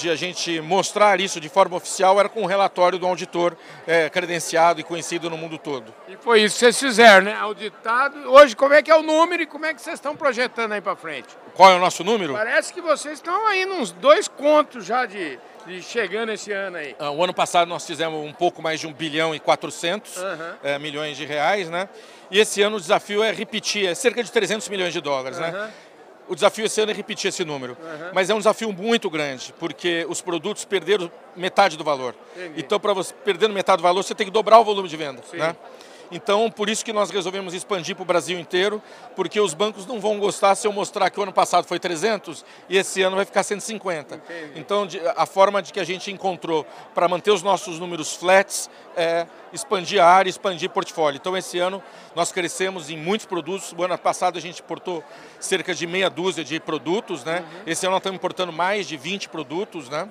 de 0.00 0.10
a 0.10 0.14
gente 0.14 0.60
mostrar 0.60 1.20
isso 1.20 1.40
de 1.40 1.48
forma 1.48 1.76
oficial 1.76 2.18
era 2.18 2.28
com 2.28 2.42
um 2.42 2.46
relatório 2.46 2.98
do 2.98 3.06
auditor 3.06 3.56
é, 3.86 4.08
credenciado 4.08 4.80
e 4.80 4.84
conhecido 4.84 5.28
no 5.28 5.36
mundo 5.36 5.58
todo. 5.58 5.92
E 6.08 6.16
foi 6.16 6.42
isso 6.42 6.54
que 6.54 6.60
vocês 6.60 6.78
fizeram, 6.78 7.24
né? 7.24 7.34
Auditado. 7.34 8.30
Hoje, 8.30 8.54
como 8.54 8.74
é 8.74 8.82
que 8.82 8.90
é 8.90 8.96
o 8.96 9.02
número 9.02 9.42
e 9.42 9.46
como 9.46 9.66
é 9.66 9.74
que 9.74 9.80
vocês 9.80 9.94
estão 9.94 10.16
projetando 10.16 10.72
aí 10.72 10.80
para 10.80 10.96
frente? 10.96 11.28
Qual 11.54 11.70
é 11.70 11.74
o 11.74 11.80
nosso 11.80 12.04
número? 12.04 12.34
Parece 12.34 12.72
que 12.72 12.80
vocês 12.80 13.14
estão 13.14 13.46
aí 13.46 13.66
nos 13.66 13.90
dois 13.90 14.28
contos 14.28 14.84
já 14.84 15.06
de, 15.06 15.38
de 15.66 15.82
chegando 15.82 16.30
esse 16.30 16.52
ano 16.52 16.76
aí. 16.76 16.94
Ah, 16.98 17.10
o 17.10 17.22
ano 17.22 17.34
passado 17.34 17.68
nós 17.68 17.86
fizemos 17.86 18.24
um 18.24 18.32
pouco 18.32 18.62
mais 18.62 18.78
de 18.78 18.86
1 18.86 18.92
bilhão 18.92 19.34
e 19.34 19.40
400 19.40 20.16
uhum. 20.16 20.24
é, 20.62 20.78
milhões 20.78 21.16
de 21.16 21.24
reais, 21.24 21.68
né? 21.68 21.88
E 22.30 22.38
esse 22.38 22.62
ano 22.62 22.76
o 22.76 22.80
desafio 22.80 23.22
é 23.22 23.32
repetir, 23.32 23.86
é 23.86 23.94
cerca 23.94 24.22
de 24.22 24.30
300 24.30 24.68
milhões 24.68 24.92
de 24.92 25.00
dólares, 25.00 25.38
uhum. 25.38 25.50
né? 25.50 25.70
O 26.28 26.34
desafio 26.34 26.66
esse 26.66 26.80
ano 26.80 26.92
é 26.92 26.94
repetir 26.94 27.28
esse 27.28 27.44
número. 27.44 27.76
Uhum. 27.80 28.10
Mas 28.12 28.28
é 28.28 28.34
um 28.34 28.38
desafio 28.38 28.72
muito 28.72 29.08
grande, 29.08 29.54
porque 29.58 30.06
os 30.08 30.20
produtos 30.20 30.64
perderam 30.64 31.10
metade 31.34 31.76
do 31.76 31.84
valor. 31.84 32.14
Entendi. 32.36 32.60
Então, 32.60 32.78
para 32.78 32.92
você 32.92 33.14
perdendo 33.24 33.54
metade 33.54 33.78
do 33.78 33.82
valor, 33.82 34.02
você 34.02 34.14
tem 34.14 34.26
que 34.26 34.32
dobrar 34.32 34.58
o 34.58 34.64
volume 34.64 34.88
de 34.88 34.96
venda. 34.96 35.22
Né? 35.32 35.56
Então, 36.10 36.50
por 36.50 36.68
isso 36.68 36.84
que 36.84 36.92
nós 36.92 37.10
resolvemos 37.10 37.54
expandir 37.54 37.94
para 37.94 38.02
o 38.02 38.06
Brasil 38.06 38.38
inteiro, 38.38 38.82
porque 39.14 39.40
os 39.40 39.54
bancos 39.54 39.86
não 39.86 40.00
vão 40.00 40.18
gostar 40.18 40.54
se 40.54 40.66
eu 40.66 40.72
mostrar 40.72 41.10
que 41.10 41.20
o 41.20 41.22
ano 41.22 41.32
passado 41.32 41.66
foi 41.66 41.78
300 41.78 42.44
e 42.68 42.76
esse 42.76 43.02
ano 43.02 43.16
vai 43.16 43.24
ficar 43.24 43.42
150. 43.42 44.14
Entendi. 44.16 44.52
Então, 44.56 44.88
a 45.16 45.26
forma 45.26 45.62
de 45.62 45.72
que 45.72 45.80
a 45.80 45.84
gente 45.84 46.10
encontrou 46.10 46.66
para 46.94 47.08
manter 47.08 47.30
os 47.30 47.42
nossos 47.42 47.78
números 47.78 48.14
flats 48.14 48.70
é 48.96 49.26
expandir 49.52 50.02
a 50.02 50.06
área, 50.06 50.30
expandir 50.30 50.70
portfólio. 50.70 51.18
Então, 51.18 51.36
esse 51.36 51.58
ano 51.58 51.82
nós 52.14 52.32
crescemos 52.32 52.90
em 52.90 52.96
muitos 52.96 53.26
produtos. 53.26 53.72
O 53.76 53.82
ano 53.82 53.96
passado 53.98 54.38
a 54.38 54.40
gente 54.40 54.62
importou 54.62 55.04
cerca 55.38 55.74
de 55.74 55.86
meia 55.86 56.08
dúzia 56.08 56.42
de 56.42 56.58
produtos, 56.58 57.24
né? 57.24 57.40
Uhum. 57.40 57.62
Esse 57.66 57.86
ano 57.86 57.92
nós 57.92 58.00
estamos 58.00 58.16
importando 58.16 58.52
mais 58.52 58.86
de 58.86 58.96
20 58.96 59.28
produtos, 59.28 59.88
né? 59.88 60.08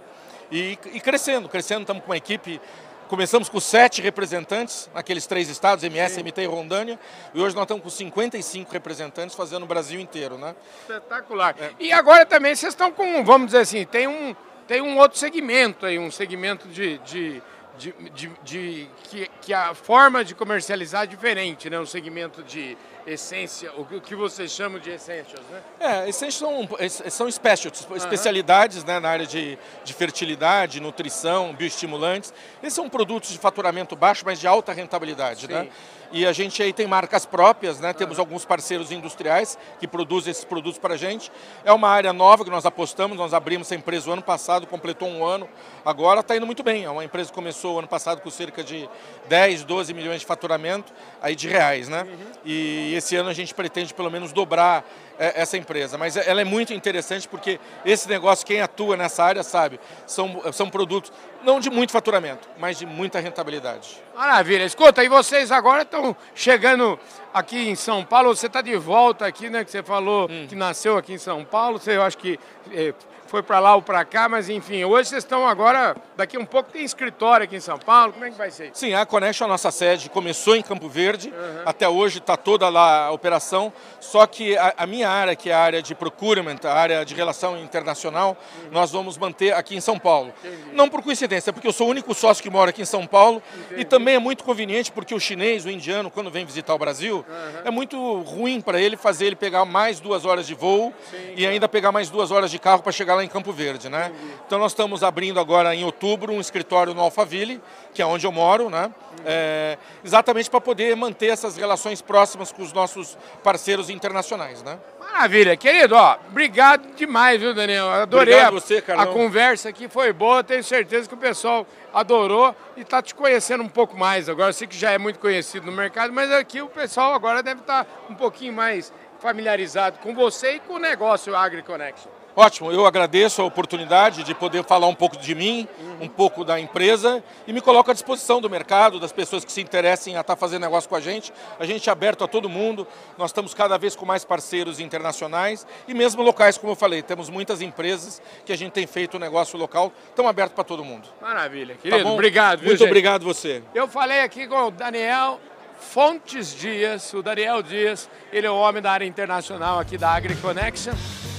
E, 0.52 0.78
e 0.94 1.00
crescendo, 1.02 1.50
crescendo, 1.50 1.82
estamos 1.82 2.04
com 2.04 2.10
uma 2.10 2.18
equipe 2.18 2.62
Começamos 3.08 3.48
com 3.48 3.60
sete 3.60 4.02
representantes 4.02 4.90
naqueles 4.94 5.26
três 5.26 5.48
estados, 5.48 5.84
MS, 5.84 6.16
Sim. 6.16 6.24
MT 6.24 6.42
e 6.42 6.46
Rondônia, 6.46 7.00
e 7.34 7.40
hoje 7.40 7.56
nós 7.56 7.64
estamos 7.64 7.82
com 7.82 7.90
55 7.90 8.72
representantes 8.72 9.34
fazendo 9.34 9.64
o 9.64 9.66
Brasil 9.66 10.00
inteiro, 10.00 10.38
né? 10.38 10.54
Espetacular. 10.82 11.56
É. 11.58 11.72
E 11.80 11.94
agora 11.94 12.26
também 12.26 12.54
vocês 12.54 12.74
estão 12.74 12.92
com, 12.92 13.24
vamos 13.24 13.48
dizer 13.48 13.60
assim, 13.60 13.86
tem 13.86 14.08
um, 14.08 14.36
tem 14.68 14.82
um 14.82 14.98
outro 14.98 15.18
segmento 15.18 15.86
aí, 15.86 15.98
um 15.98 16.12
segmento 16.12 16.68
de, 16.68 16.98
de 17.00 17.42
de, 17.78 17.94
de, 18.12 18.32
de 18.44 18.90
que, 19.04 19.30
que, 19.40 19.54
a 19.54 19.74
forma 19.76 20.26
de 20.26 20.34
comercializar 20.34 21.04
é 21.04 21.06
diferente, 21.06 21.70
né? 21.70 21.80
Um 21.80 21.86
segmento 21.86 22.42
de 22.42 22.76
essência, 23.08 23.72
o 23.78 23.86
que 23.86 24.16
vocês 24.16 24.52
chamam 24.52 24.80
de 24.80 24.92
essentials, 24.92 25.46
né? 25.50 25.62
É, 25.80 26.10
essentials 26.10 26.36
são, 26.36 26.68
são 27.10 27.26
uhum. 27.26 27.96
especialidades 27.96 28.84
né, 28.84 29.00
na 29.00 29.10
área 29.10 29.26
de, 29.26 29.58
de 29.84 29.94
fertilidade, 29.94 30.82
nutrição, 30.82 31.54
bioestimulantes. 31.54 32.34
Esses 32.62 32.74
são 32.74 32.90
produtos 32.90 33.32
de 33.32 33.38
faturamento 33.38 33.96
baixo, 33.96 34.24
mas 34.26 34.40
de 34.40 34.48
alta 34.48 34.74
rentabilidade, 34.74 35.48
né? 35.48 35.62
Sim. 35.62 35.66
né? 35.68 35.72
E 36.12 36.26
a 36.26 36.32
gente 36.32 36.64
aí 36.64 36.72
tem 36.72 36.88
marcas 36.88 37.26
próprias, 37.26 37.80
né? 37.80 37.92
Temos 37.94 38.18
alguns 38.18 38.46
parceiros 38.46 38.92
industriais 38.92 39.58
que 39.80 39.88
produzem 39.88 40.32
esses 40.32 40.46
produtos 40.46 40.80
para 40.80 40.94
a 40.94 40.98
gente. 40.98 41.32
É 41.66 41.72
uma 41.74 41.90
área 41.90 42.14
nova 42.14 42.46
que 42.46 42.50
nós 42.50 42.66
apostamos, 42.66 43.18
nós 43.18 43.34
abrimos 43.34 43.68
essa 43.68 43.76
empresa 43.76 44.10
o 44.10 44.14
ano 44.14 44.22
passado, 44.22 44.66
completou 44.68 45.08
um 45.08 45.26
ano, 45.26 45.50
agora 45.84 46.22
está 46.22 46.36
indo 46.36 46.46
muito 46.46 46.64
bem. 46.64 46.86
É 46.86 46.90
uma 46.90 47.04
empresa 47.04 47.30
que 47.30 47.36
começou 47.36 47.76
o 47.76 47.80
ano 47.80 47.88
passado 47.88 48.22
com 48.22 48.30
cerca 48.30 48.64
de 48.64 48.90
10, 49.28 49.66
12 49.66 49.94
milhões 49.94 50.22
de 50.22 50.26
faturamento 50.26 50.94
aí 51.22 51.36
de 51.36 51.50
reais, 51.50 51.90
né? 51.90 52.04
Uhum. 52.04 52.32
E 52.46 52.94
esse 52.98 53.16
ano 53.16 53.30
a 53.30 53.34
gente 53.34 53.54
pretende 53.54 53.94
pelo 53.94 54.10
menos 54.12 54.32
dobrar 54.32 54.86
é, 55.18 55.42
essa 55.42 55.58
empresa. 55.58 55.98
Mas 55.98 56.18
ela 56.18 56.42
é 56.42 56.46
muito 56.46 56.74
interessante 56.74 57.28
porque 57.28 57.60
esse 57.86 58.08
negócio, 58.08 58.46
quem 58.46 58.62
atua 58.62 58.98
nessa 58.98 59.24
área 59.24 59.44
sabe, 59.44 59.80
são, 60.06 60.42
são 60.52 60.70
produtos 60.70 61.12
não 61.48 61.62
de 61.62 61.70
muito 61.70 61.94
faturamento, 61.94 62.50
mas 62.60 62.78
de 62.78 62.86
muita 62.86 63.22
rentabilidade. 63.22 64.04
Maravilha. 64.14 64.66
Escuta, 64.66 65.02
e 65.02 65.08
vocês 65.08 65.50
agora 65.50 65.84
estão 65.84 66.14
chegando 66.36 67.00
aqui 67.34 67.70
em 67.70 67.76
São 67.76 68.04
Paulo, 68.04 68.36
você 68.36 68.48
está 68.48 68.62
de 68.62 68.76
volta 68.76 69.26
aqui, 69.26 69.50
né? 69.50 69.64
Que 69.64 69.72
você 69.72 69.82
falou 69.82 70.30
hum. 70.30 70.46
que 70.50 70.56
nasceu 70.56 70.98
aqui 70.98 71.14
em 71.14 71.18
São 71.18 71.46
Paulo, 71.46 71.80
você 71.80 71.96
eu 71.96 72.04
acho 72.04 72.18
que 72.18 72.38
eh, 72.74 72.94
foi 73.28 73.44
para 73.44 73.60
lá 73.60 73.76
ou 73.76 73.82
para 73.82 74.04
cá, 74.06 74.28
mas 74.28 74.50
enfim, 74.50 74.84
hoje 74.86 75.10
vocês 75.10 75.24
estão 75.24 75.48
agora, 75.48 75.96
daqui 76.16 76.38
um 76.38 76.46
pouco 76.46 76.72
tem 76.72 76.84
escritório 76.84 77.44
aqui 77.44 77.58
em 77.58 77.60
São 77.60 77.78
Paulo, 77.78 78.14
como 78.14 78.26
é 78.26 78.32
que 78.32 78.38
vai 78.38 78.50
ser? 78.50 78.72
Sim, 78.74 78.94
a 78.94 79.06
Connection, 79.06 79.46
a 79.46 79.50
nossa 79.50 79.70
sede, 79.70 80.10
começou 80.10 80.56
em 80.56 80.62
Campo 80.62 80.88
Verde, 80.88 81.30
uhum. 81.30 81.62
até 81.66 81.88
hoje 81.88 82.20
está 82.20 82.38
toda 82.38 82.70
lá 82.70 83.06
a 83.08 83.12
operação, 83.12 83.72
só 84.00 84.26
que 84.26 84.58
a, 84.58 84.74
a, 84.78 84.88
minha 84.88 85.10
área, 85.10 85.36
que 85.36 85.50
é 85.50 85.54
a 85.54 85.60
área 85.60 85.82
de 85.82 85.94
procurement, 85.94 86.58
a 86.64 86.74
área 86.74 87.06
de 87.06 87.14
relação 87.14 87.58
internacional, 87.58 88.38
uhum. 88.64 88.70
nós 88.72 88.92
vamos 88.92 89.18
manter 89.18 89.54
aqui 89.54 89.76
em 89.76 89.82
São 89.82 90.00
Paulo. 90.00 90.34
Entendi. 90.44 90.74
Não 90.74 90.90
por 90.90 91.04
coincidência, 91.04 91.37
porque 91.52 91.68
eu 91.68 91.74
sou 91.74 91.88
o 91.88 91.90
único 91.90 92.14
sócio 92.14 92.44
que 92.44 92.50
mora 92.50 92.70
aqui 92.70 92.82
em 92.82 92.86
São 92.86 93.06
Paulo 93.06 93.42
Entendi. 93.66 93.82
e 93.82 93.86
também 93.86 94.16
é 94.16 94.20
muito 94.20 94.44
conveniente 94.44 94.92
porque 94.92 95.14
o 95.14 95.20
chinês, 95.20 95.66
o 95.66 95.70
indiano, 95.70 96.10
quando 96.10 96.30
vem 96.30 96.46
visitar 96.46 96.74
o 96.74 96.78
Brasil, 96.78 97.26
uhum. 97.28 97.62
é 97.66 97.72
muito 97.72 98.22
ruim 98.22 98.62
para 98.62 98.80
ele 98.80 98.98
fazer 98.98 99.28
ele 99.28 99.36
pegar 99.36 99.66
mais 99.66 100.00
duas 100.00 100.26
horas 100.26 100.48
de 100.48 100.54
voo 100.54 100.94
Sim, 101.10 101.34
e 101.36 101.46
ainda 101.46 101.68
pegar 101.68 101.92
mais 101.92 102.10
duas 102.10 102.32
horas 102.32 102.52
de 102.52 102.60
carro 102.60 102.82
para 102.82 102.92
chegar 102.92 103.16
lá 103.16 103.24
em 103.24 103.28
Campo 103.28 103.52
Verde, 103.52 103.90
né? 103.90 104.12
Então 104.46 104.60
nós 104.60 104.72
estamos 104.72 105.04
abrindo 105.04 105.40
agora 105.40 105.76
em 105.76 105.84
outubro 105.84 106.34
um 106.34 106.40
escritório 106.40 106.94
no 106.94 107.02
Alphaville, 107.02 107.62
que 107.94 108.02
é 108.02 108.06
onde 108.06 108.26
eu 108.26 108.32
moro, 108.32 108.70
né? 108.70 108.92
É, 109.26 109.78
exatamente 110.04 110.50
para 110.50 110.62
poder 110.62 110.96
manter 110.96 111.28
essas 111.28 111.58
relações 111.58 112.02
próximas 112.02 112.52
com 112.52 112.62
os 112.62 112.72
nossos 112.72 113.18
parceiros 113.44 113.90
internacionais, 113.90 114.62
né? 114.64 114.78
Maravilha, 115.12 115.56
querido, 115.56 115.96
ó, 115.96 116.18
obrigado 116.30 116.94
demais, 116.96 117.40
viu, 117.40 117.54
Daniel? 117.54 117.90
Adorei 117.90 118.40
a, 118.40 118.52
você, 118.52 118.84
a, 118.88 119.08
conversa 119.08 119.70
aqui, 119.70 119.88
foi 119.88 120.12
boa, 120.12 120.44
tenho 120.44 120.64
certeza 120.64 121.08
que 121.08 121.16
o 121.16 121.18
pessoal 121.18 121.66
adorou 121.94 122.54
e 122.76 122.82
está 122.82 123.02
te 123.02 123.16
conhecendo 123.16 123.64
um 123.64 123.70
pouco 123.70 123.98
mais 123.98 124.30
agora. 124.30 124.50
Eu 124.50 124.54
sei 124.54 124.68
que 124.68 124.78
já 124.78 124.92
é 124.92 124.98
muito 124.98 125.18
conhecido 125.18 125.66
no 125.66 125.72
mercado, 125.72 126.14
mas 126.14 126.30
aqui 126.32 126.62
o 126.62 126.68
pessoal 126.68 127.14
agora 127.14 127.42
deve 127.42 127.62
estar 127.62 127.86
tá 127.86 127.90
um 128.10 128.16
pouquinho 128.16 128.54
mais 128.54 128.94
familiarizado 129.20 129.98
com 130.00 130.14
você 130.14 130.56
e 130.56 130.60
com 130.60 130.74
o 130.74 130.80
negócio 130.80 131.36
AgriConnection. 131.36 132.17
Ótimo, 132.40 132.72
eu 132.72 132.86
agradeço 132.86 133.42
a 133.42 133.46
oportunidade 133.46 134.24
de 134.24 134.36
poder 134.36 134.64
falar 134.64 134.86
um 134.86 134.94
pouco 134.94 135.18
de 135.18 135.34
mim, 135.34 135.68
um 136.00 136.08
pouco 136.08 136.46
da 136.46 136.60
empresa 136.60 137.24
e 137.48 137.52
me 137.52 137.60
coloco 137.60 137.90
à 137.90 137.96
disposição 137.96 138.40
do 138.40 138.48
mercado, 138.48 139.00
das 139.00 139.12
pessoas 139.12 139.44
que 139.44 139.52
se 139.52 139.60
interessem 139.60 140.16
a 140.16 140.22
estar 140.22 140.36
fazendo 140.36 140.62
negócio 140.62 140.88
com 140.88 140.96
a 140.96 141.00
gente. 141.00 141.34
A 141.60 141.66
gente 141.66 141.90
é 141.90 141.92
aberto 141.92 142.24
a 142.24 142.28
todo 142.28 142.48
mundo, 142.48 142.86
nós 143.18 143.32
estamos 143.32 143.56
cada 143.56 143.76
vez 143.80 143.96
com 143.96 144.06
mais 144.06 144.24
parceiros 144.24 144.80
internacionais 144.80 145.66
e 145.88 145.96
mesmo 145.96 146.22
locais, 146.22 146.60
como 146.60 146.74
eu 146.74 146.76
falei, 146.76 147.02
temos 147.02 147.28
muitas 147.28 147.60
empresas 147.60 148.22
que 148.46 148.54
a 148.54 148.56
gente 148.56 148.72
tem 148.72 148.86
feito 148.86 149.18
negócio 149.18 149.58
local, 149.58 149.92
estão 150.08 150.28
abertos 150.28 150.54
para 150.54 150.64
todo 150.64 150.86
mundo. 150.86 151.10
Maravilha, 151.20 151.74
querido, 151.74 152.04
tá 152.04 152.12
obrigado. 152.12 152.62
Muito 152.62 152.78
viu, 152.78 152.86
obrigado 152.86 153.24
você. 153.24 153.64
Eu 153.74 153.88
falei 153.88 154.22
aqui 154.22 154.46
com 154.46 154.68
o 154.68 154.70
Daniel 154.70 155.40
Fontes 155.80 156.56
Dias, 156.56 157.12
o 157.16 157.24
Daniel 157.24 157.64
Dias, 157.64 158.08
ele 158.32 158.46
é 158.46 158.52
o 158.52 158.56
homem 158.58 158.80
da 158.80 158.92
área 158.92 159.06
internacional 159.08 159.80
aqui 159.80 159.98
da 159.98 160.12
AgriConnection. 160.12 160.94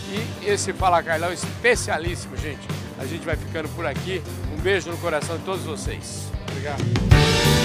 E 0.09 0.47
esse 0.47 0.73
Fala 0.73 1.03
Carlão 1.03 1.33
especialíssimo, 1.33 2.37
gente. 2.37 2.67
A 2.99 3.05
gente 3.05 3.25
vai 3.25 3.37
ficando 3.37 3.69
por 3.71 3.87
aqui. 3.87 4.23
Um 4.57 4.61
beijo 4.61 4.91
no 4.91 4.97
coração 4.99 5.37
de 5.37 5.45
todos 5.45 5.65
vocês. 5.65 6.29
Obrigado. 6.51 7.58